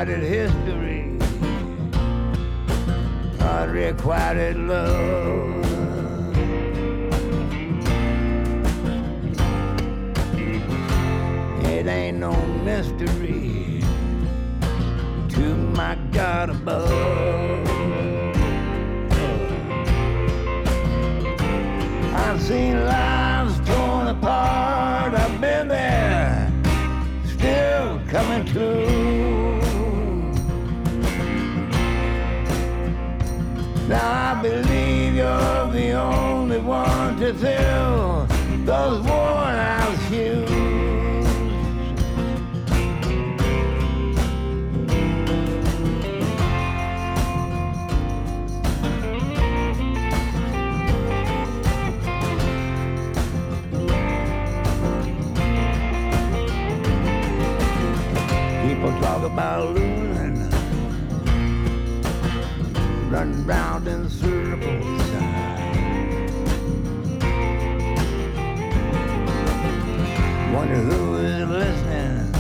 [0.02, 1.18] unrequited history,
[3.40, 5.64] unrequited love.
[11.66, 12.34] It ain't no
[12.64, 13.84] mystery
[15.30, 17.68] to my God above.
[22.16, 25.14] I've seen lives torn apart.
[25.14, 26.52] I've been there,
[27.24, 28.91] still coming to.
[34.42, 38.26] I believe you're the only one to fill
[38.66, 40.50] those worn out shoes.
[58.64, 60.50] People talk about losing,
[63.12, 63.81] running down
[70.74, 72.32] who is listening.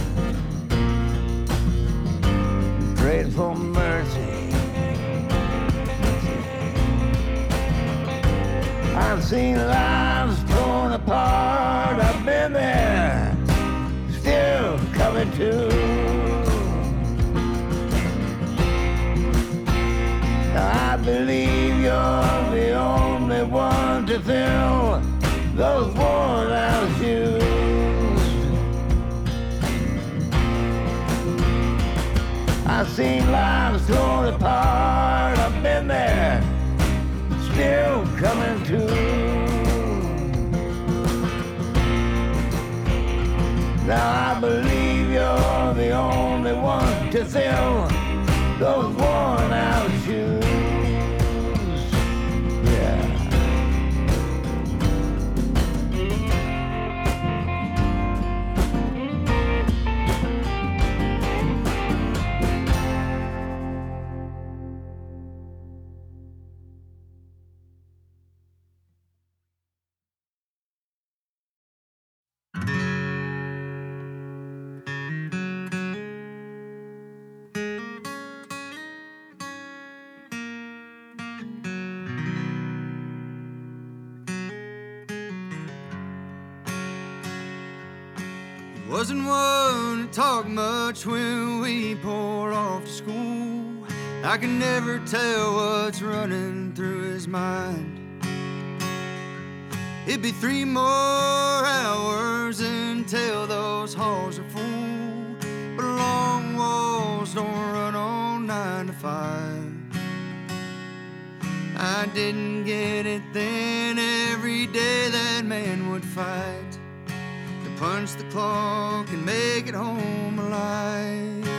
[2.96, 4.54] Pray for mercy.
[8.96, 12.00] I've seen lives torn apart.
[12.00, 13.36] I've been there,
[14.20, 16.02] still coming to.
[20.54, 25.02] I believe you're the only one to fill
[25.56, 26.51] those worn
[33.02, 35.38] seen lives torn apart.
[35.40, 36.40] I've been there,
[37.52, 38.80] still coming to.
[43.88, 47.88] Now I believe you're the only one to fill
[48.60, 50.41] those worn out shoes.
[91.02, 93.88] Much when we pulled off to school.
[94.24, 97.98] I can never tell what's running through his mind.
[100.08, 105.36] It'd be three more hours until those halls are full.
[105.76, 109.74] But long walls don't run on nine to five.
[111.78, 113.98] I didn't get it then.
[114.32, 116.71] Every day that man would fight
[117.82, 121.50] punch the clock and make it home alive.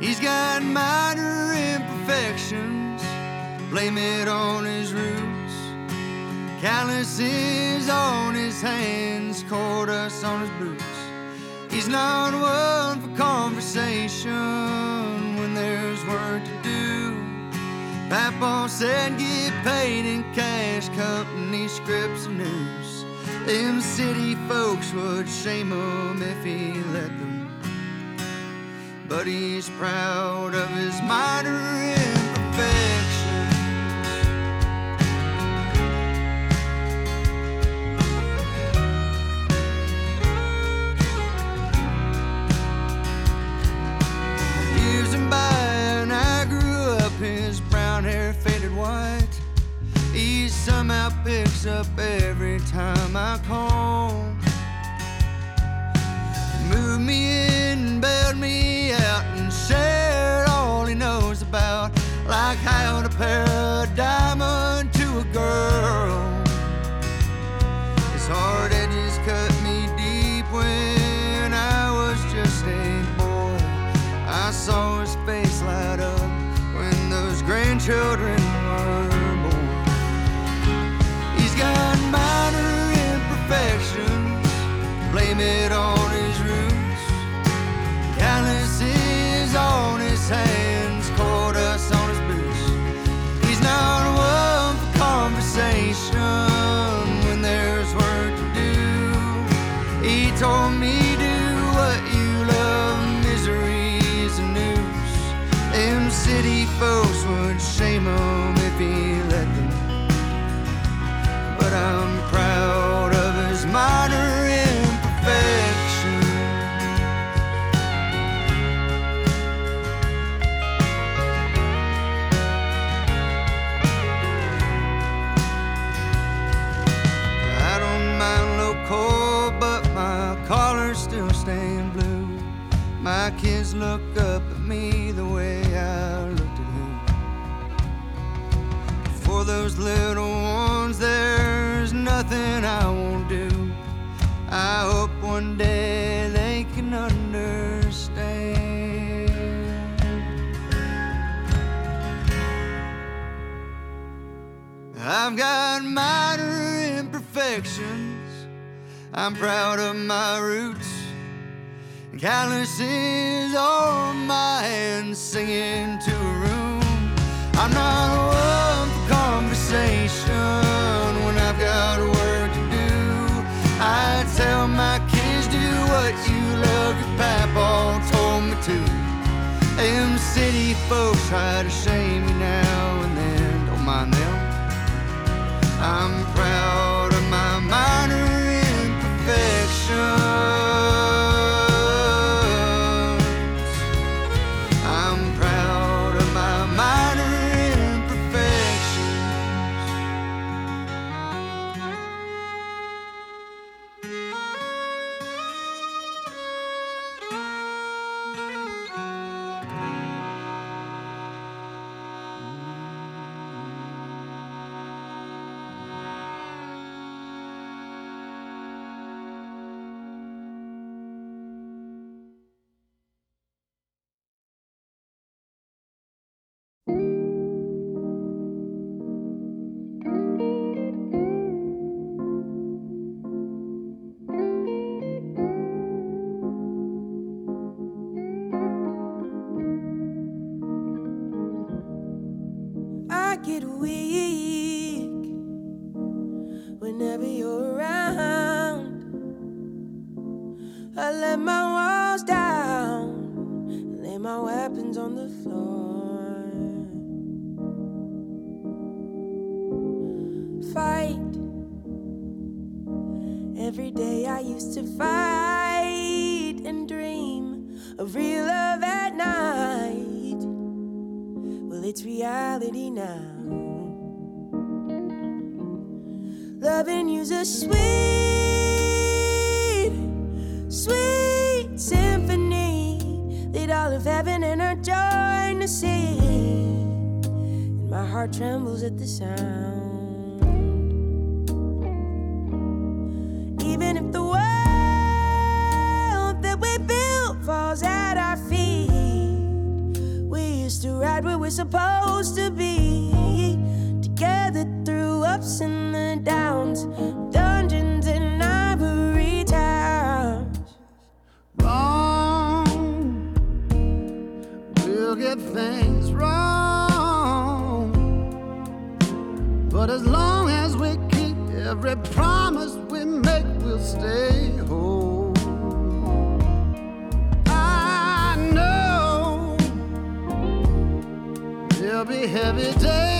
[0.00, 3.00] He's got minor imperfections,
[3.70, 5.54] blame it on his roots.
[6.60, 10.84] Calluses on his hands, cold dust on his boots.
[11.70, 17.14] He's not one for conversation when there's work to do.
[18.08, 23.04] Papa said get paid in cash, company scripts and news.
[23.46, 27.50] Them city folks would shame him if he let them.
[29.08, 32.19] But he's proud of his minor
[50.60, 54.12] somehow picks up every time I call.
[56.68, 61.92] Moved me in, bailed me out, and shared all he knows about,
[62.26, 66.20] like how to pair a diamond to a girl.
[68.12, 73.56] His hard edges cut me deep when I was just a boy.
[74.28, 76.20] I saw his face light up
[76.76, 78.39] when those grandchildren
[139.80, 143.48] little ones, there's nothing I won't do.
[144.48, 148.20] I hope one day they can understand.
[155.02, 158.46] I've got minor imperfections.
[159.14, 160.88] I'm proud of my roots.
[162.18, 166.82] Calluses on my hands, singing to a room.
[167.54, 172.90] I'm not one for conversation when I've got work to do.
[173.80, 175.58] I tell my kids, do
[175.92, 176.98] what you love.
[176.98, 178.78] Your papa told me to.
[179.76, 183.66] Them city folks try to shame me now and then.
[183.66, 184.34] Don't mind them.
[185.80, 188.26] I'm proud of my minor
[188.74, 190.49] imperfections.
[247.20, 249.04] Whenever you're around.
[250.96, 256.18] I let my walls down, lay my weapons on the floor.
[260.72, 261.16] Fight.
[263.66, 270.42] Every day I used to fight and dream of real love at night.
[271.68, 273.29] Well, it's reality now.
[276.80, 277.76] Loving you's a sweet,
[280.70, 282.98] sweet symphony
[283.52, 287.22] that all of heaven and earth join to sing.
[287.26, 290.40] And my heart trembles at the sound.
[293.62, 294.40] Even if the world
[296.42, 298.88] that we built falls at our feet,
[300.30, 303.58] we used to ride where we're supposed to be.
[304.00, 305.89] Together through ups and
[306.24, 306.84] downs,
[307.32, 310.58] dungeons and ivory towers.
[311.56, 313.34] wrong.
[314.84, 317.90] We'll get things wrong.
[319.70, 321.36] But as long as we keep
[321.66, 325.32] every promise we make, we'll stay whole.
[327.46, 329.56] I know
[331.78, 333.19] there'll be heavy days,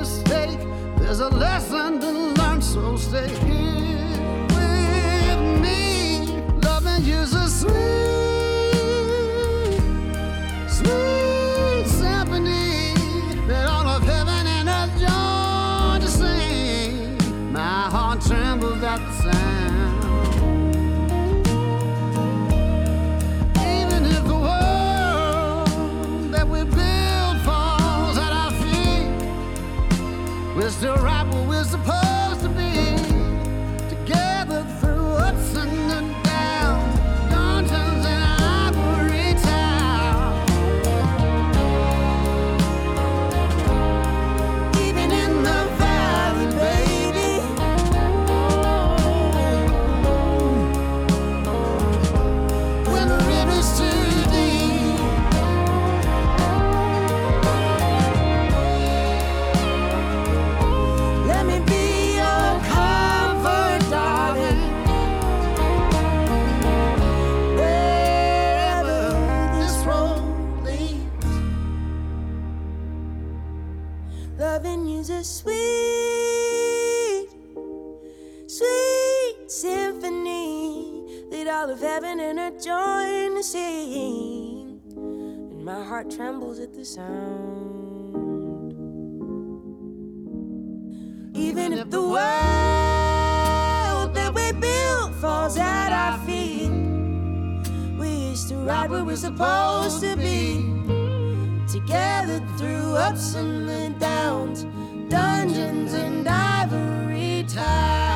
[0.00, 0.58] mistake,
[0.96, 2.62] there's a lesson to learn.
[2.62, 8.09] So stay here with me, loving you's a sweet,
[30.70, 30.96] we're still
[85.90, 88.70] heart trembles at the sound.
[91.34, 92.20] Even if the world
[94.14, 96.70] that we built falls at our feet,
[97.98, 100.62] we used to ride where we're supposed to be.
[101.66, 104.64] Together through ups and downs,
[105.08, 108.09] dungeons and ivory towers.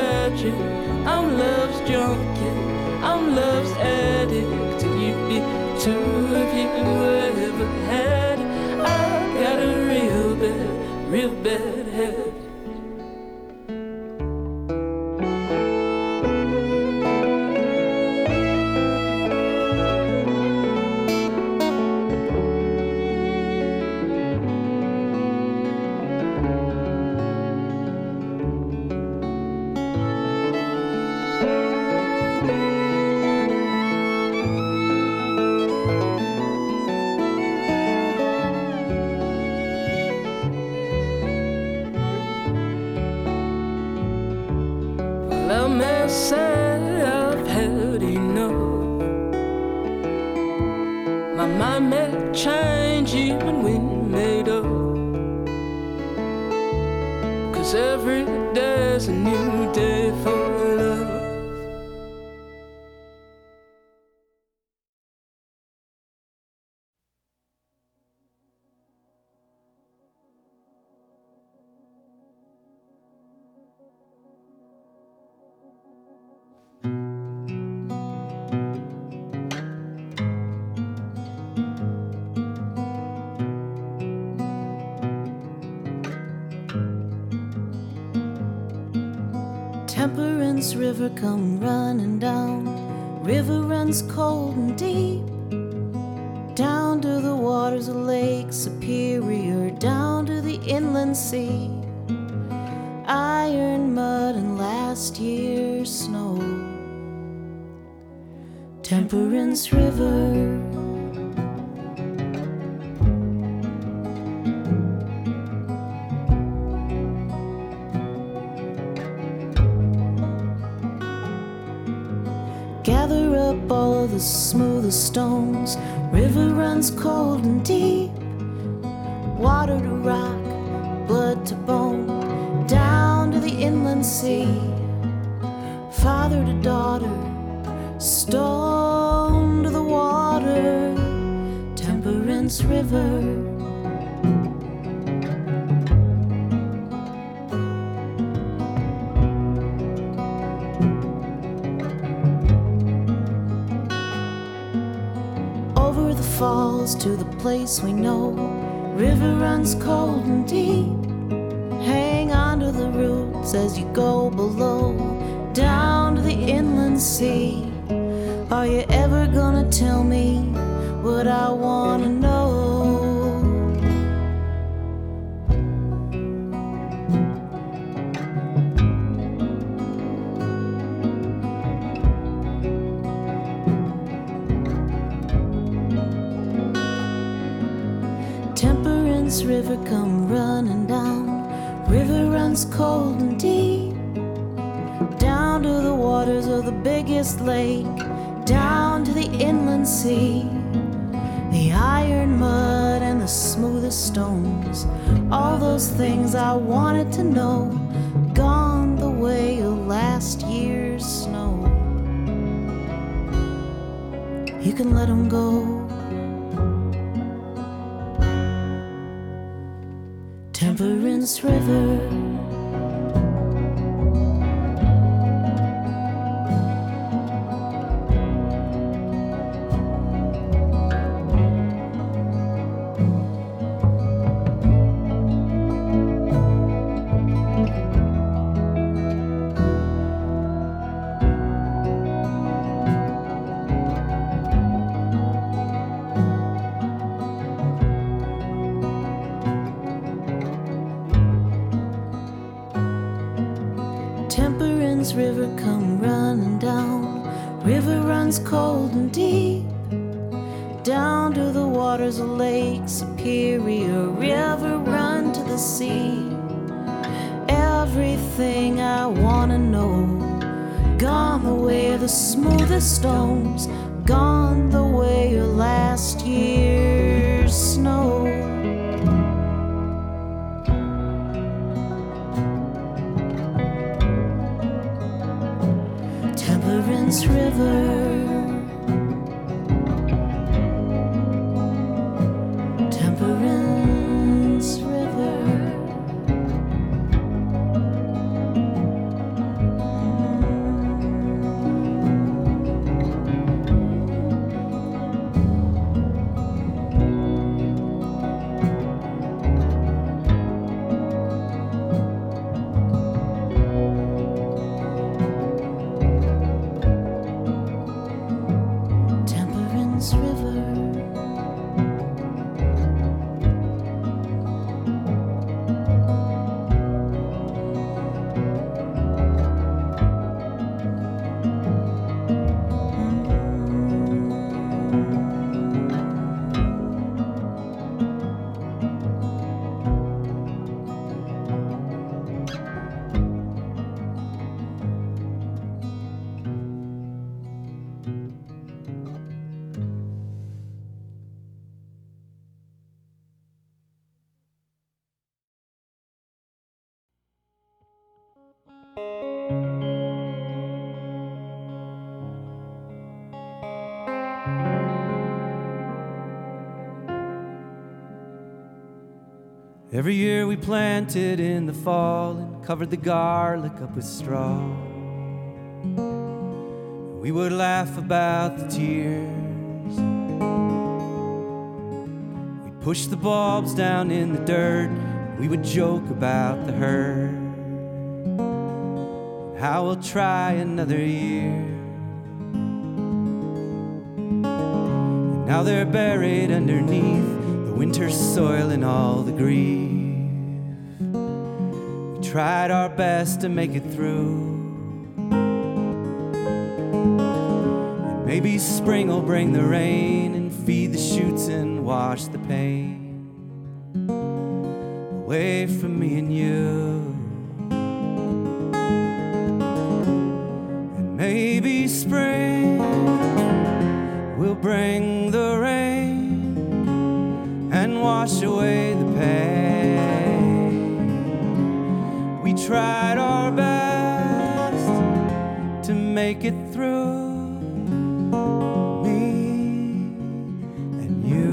[0.00, 0.54] virgin.
[1.06, 2.56] I'm love's junkie.
[3.10, 4.82] I'm love's addict.
[4.84, 5.38] And You'd be
[5.82, 6.04] too
[6.42, 6.68] if you
[7.48, 8.38] ever had.
[8.40, 8.50] it.
[8.80, 12.39] I got a real bad, real bad habit.
[91.16, 93.22] come running down.
[93.22, 95.24] River runs cold and deep.
[96.56, 101.70] Down to the waters of Lake Superior, down to the inland sea.
[103.06, 106.38] Iron mud and last year's snow.
[108.82, 110.49] Temperance River.
[157.40, 158.32] place we know.
[158.96, 160.92] River runs cold and deep.
[161.86, 164.92] Hang on to the roots as you go below,
[165.54, 167.72] down to the inland sea.
[168.50, 170.42] Are you ever gonna tell me
[171.00, 172.09] what I wanna
[370.00, 374.58] Every year we planted in the fall and covered the garlic up with straw.
[377.20, 379.96] We would laugh about the tears.
[382.64, 384.90] We'd push the bulbs down in the dirt.
[385.38, 387.36] We would joke about the hurt.
[389.60, 391.52] How we'll try another year.
[394.46, 399.89] And now they're buried underneath the winter soil and all the grief.
[402.30, 404.54] Tried our best to make it through.
[408.06, 413.26] And maybe spring will bring the rain and feed the shoots and wash the pain
[415.24, 417.16] away from me and you.
[420.98, 422.78] And maybe spring
[424.38, 426.56] will bring the rain
[427.72, 429.59] and wash away the pain.
[432.70, 434.86] Tried our best
[435.84, 437.50] to make it through.
[439.02, 439.32] Me
[441.02, 441.48] and you.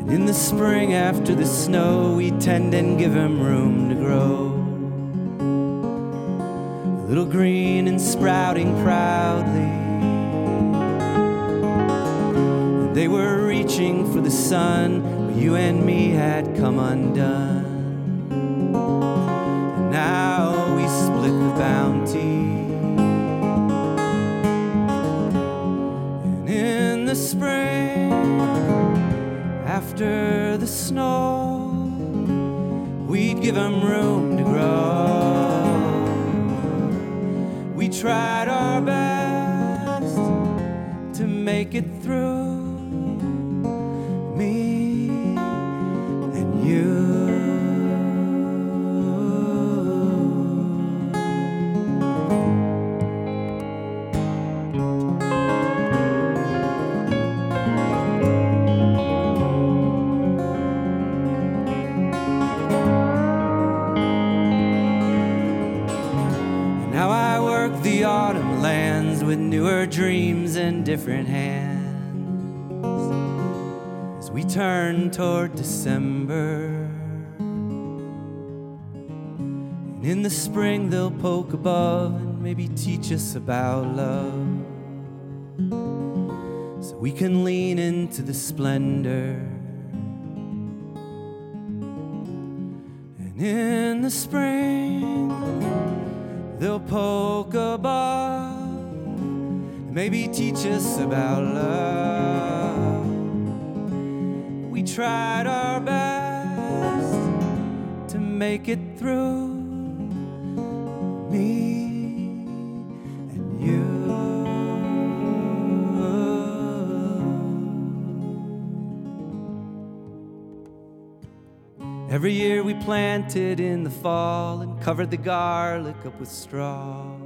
[0.00, 4.52] And in the spring after the snow, we tend and give him room to grow.
[7.06, 9.85] Little green and sprouting proudly.
[12.96, 17.66] They were reaching for the sun, but you and me had come undone.
[18.30, 22.56] And now we split the bounty.
[26.38, 28.14] And in the spring,
[29.66, 31.92] after the snow,
[33.06, 35.66] we'd give 'em room to grow.
[37.74, 40.16] We tried our best
[41.18, 41.95] to make it
[70.96, 72.82] different hands.
[74.18, 76.68] As we turn toward December.
[79.96, 84.48] And in the spring they'll poke above and maybe teach us about love.
[86.82, 89.46] So we can lean into the splendor.
[93.18, 95.28] And in the spring
[96.58, 98.55] they'll poke above,
[99.96, 103.06] Maybe teach us about love.
[104.70, 107.14] We tried our best
[108.12, 109.48] to make it through
[111.30, 111.64] me.
[122.10, 127.25] Every year we planted in the fall and covered the garlic up with straw.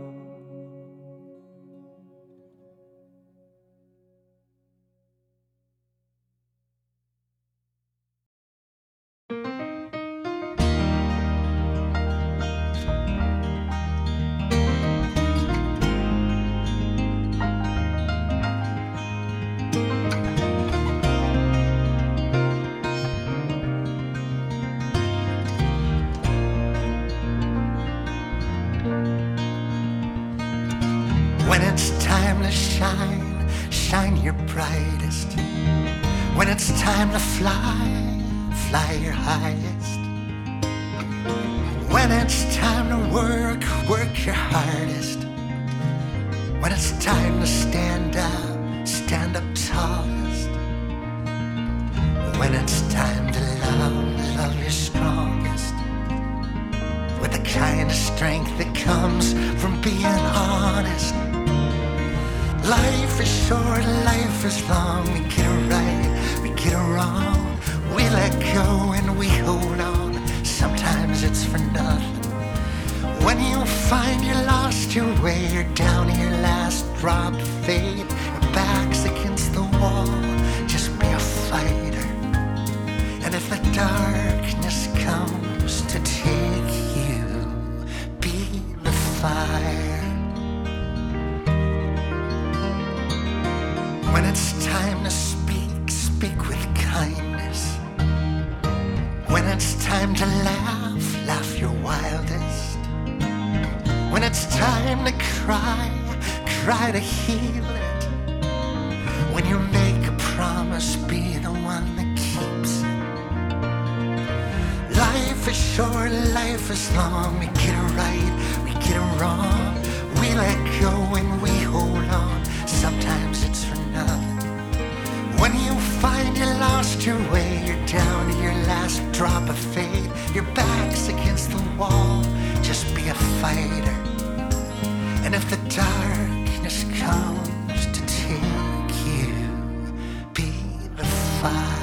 [96.21, 97.79] speak with kindness.
[99.33, 102.77] When it's time to laugh, laugh your wildest.
[104.13, 105.91] When it's time to cry,
[106.63, 108.05] cry to heal it.
[109.33, 112.99] When you make a promise, be the one that keeps it.
[114.99, 117.39] Life is short, life is long.
[117.41, 118.33] We get it right,
[118.63, 119.75] we get it wrong.
[120.21, 122.45] We let go and we hold on.
[122.67, 124.20] Sometimes it's for nothing.
[125.41, 130.35] When you find you lost your way, you're down to your last drop of faith.
[130.35, 132.23] Your back's against the wall,
[132.61, 133.97] just be a fighter.
[135.25, 139.33] And if the darkness comes to take you,
[140.35, 140.53] be
[140.97, 141.07] the
[141.41, 141.80] fire.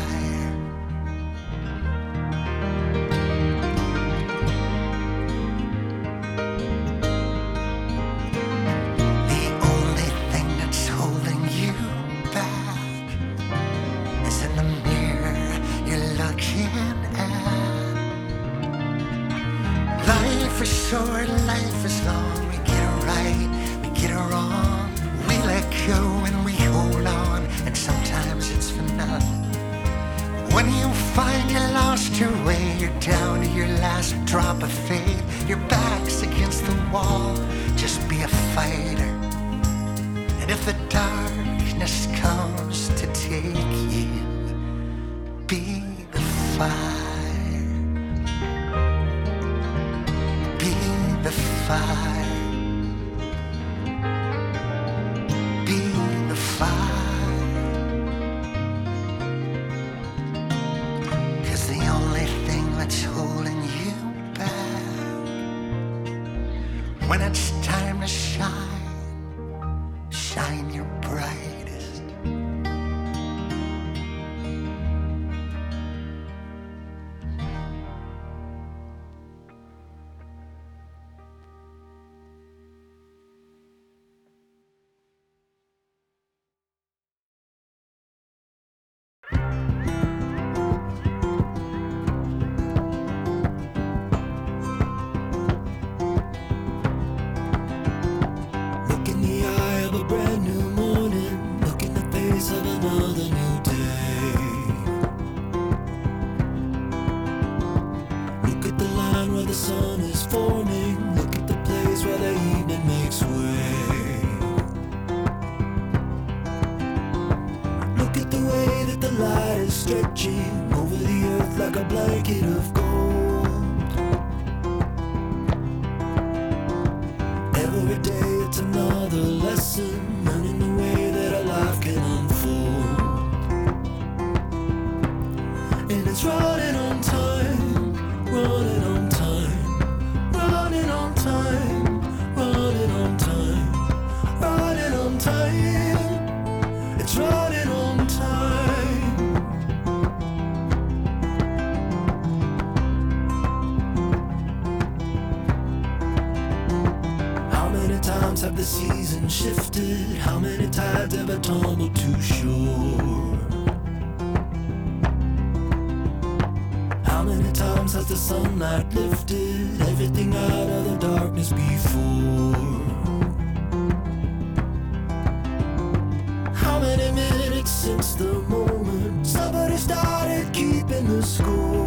[181.36, 181.87] Keeping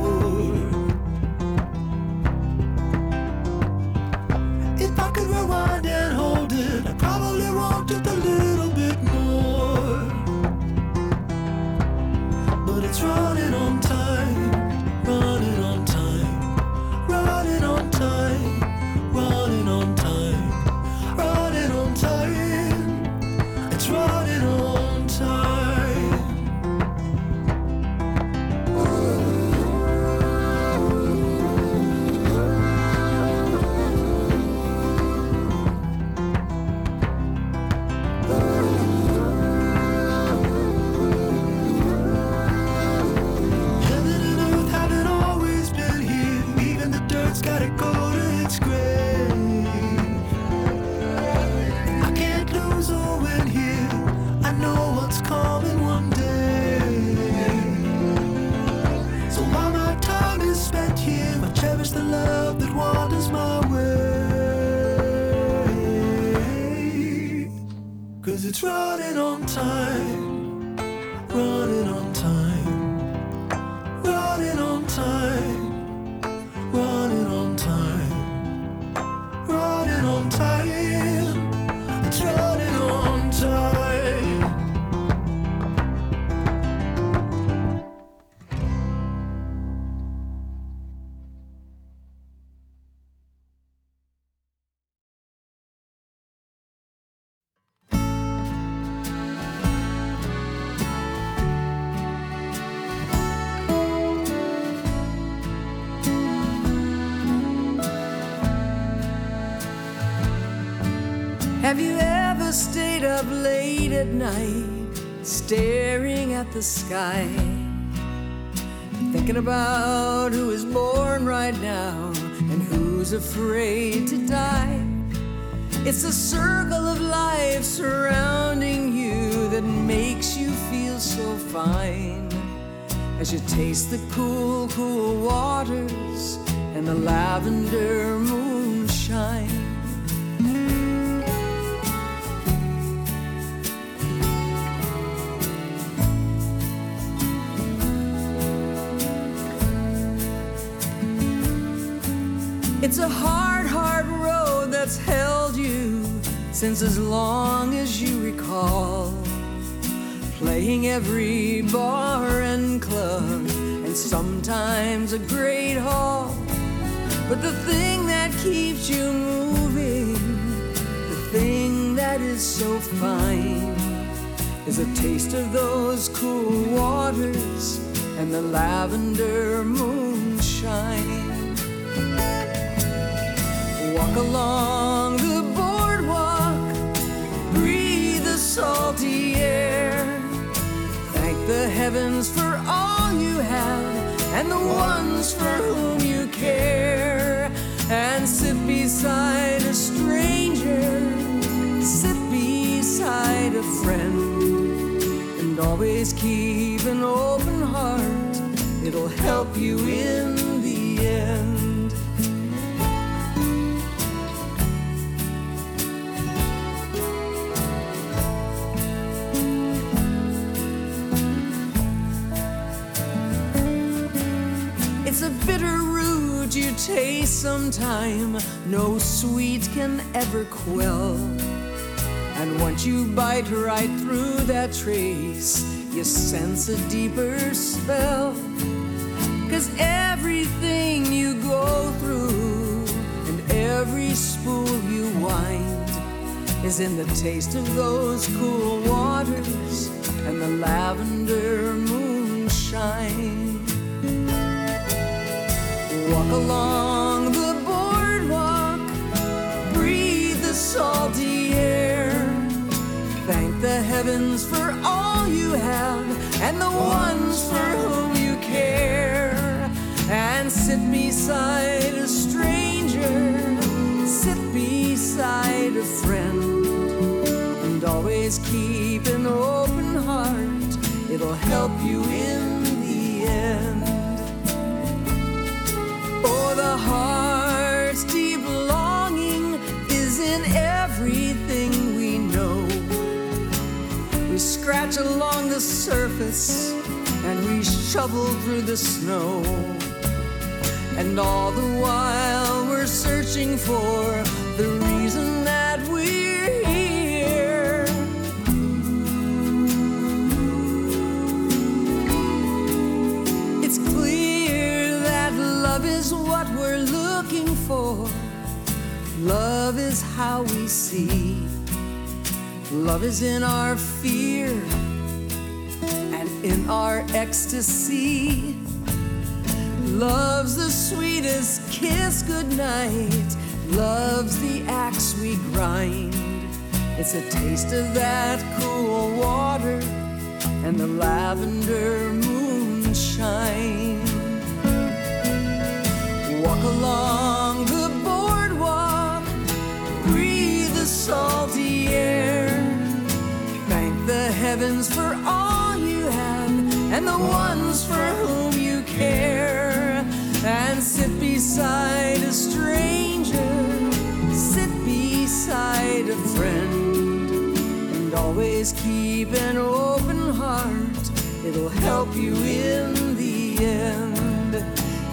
[114.33, 117.29] night, staring at the sky?
[119.13, 122.13] Thinking about who is born right now
[122.51, 124.87] and who's afraid to die.
[125.87, 132.29] It's the circle of life surrounding you that makes you feel so fine.
[133.19, 136.39] As you taste the cool, cool waters
[136.75, 139.50] and the lavender moonshine.
[156.61, 159.15] Since as long as you recall.
[160.37, 163.49] Playing every bar and club,
[163.87, 166.37] and sometimes a great hall.
[167.31, 170.13] But the thing that keeps you moving,
[171.09, 173.75] the thing that is so fine,
[174.67, 177.79] is a taste of those cool waters
[178.19, 181.57] and the lavender moonshine.
[183.97, 185.10] Walk along
[188.61, 190.21] salty air.
[191.17, 193.85] Thank the heavens for all you have
[194.37, 197.51] and the ones for whom you care.
[197.89, 200.83] And sit beside a stranger,
[201.83, 205.03] sit beside a friend,
[205.41, 208.37] and always keep an open heart.
[208.85, 211.50] It'll help you in the end.
[225.51, 231.17] Bitter root you taste sometime, no sweet can ever quell.
[232.41, 238.33] And once you bite right through that trace, you sense a deeper spell.
[239.51, 242.85] Cause everything you go through
[243.29, 245.91] and every spool you wind
[246.65, 249.89] is in the taste of those cool waters
[250.27, 253.50] and the lavender moonshine.
[256.21, 258.81] Walk along the boardwalk,
[259.73, 262.13] breathe the salty air.
[263.27, 266.05] Thank the heavens for all you have
[266.43, 269.33] and the ones for whom you care.
[270.11, 273.57] And sit beside a stranger,
[274.07, 276.67] sit beside a friend
[277.65, 280.71] and always keep an open heart.
[281.11, 282.60] It'll help you in
[286.61, 289.55] the heart's deep longing
[289.89, 290.43] is in
[290.83, 292.59] everything we know.
[294.31, 296.73] We scratch along the surface
[297.29, 299.31] and we shovel through the snow.
[301.01, 304.03] And all the while we're searching for
[304.61, 305.60] the reason that
[319.31, 321.39] Love is how we see.
[322.73, 324.49] Love is in our fear
[326.19, 328.57] and in our ecstasy.
[329.85, 333.37] Love's the sweetest kiss goodnight.
[333.69, 336.13] Love's the axe we grind.
[336.99, 339.79] It's a taste of that cool water
[340.67, 344.01] and the lavender moonshine.
[346.43, 347.70] Walk along
[350.81, 352.49] the salty air.
[353.69, 356.51] Thank the heavens for all you have
[356.95, 360.03] and the ones for whom you care.
[360.43, 363.53] And sit beside a stranger,
[364.33, 367.59] sit beside a friend,
[367.95, 371.05] and always keep an open heart.
[371.45, 374.55] It'll help you in the end.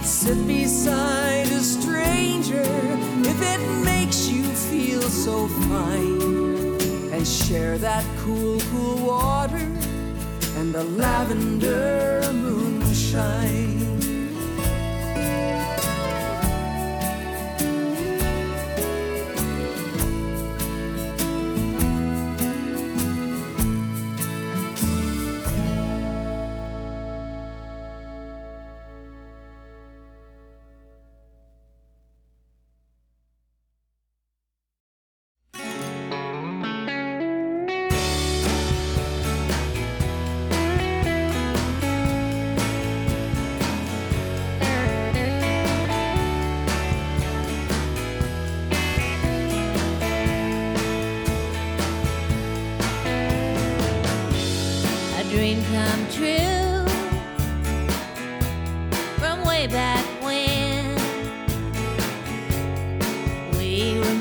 [0.01, 6.77] Sit beside a stranger if it makes you feel so fine.
[7.11, 9.67] And share that cool, cool water
[10.57, 13.96] and the lavender moonshine.
[63.77, 64.16] We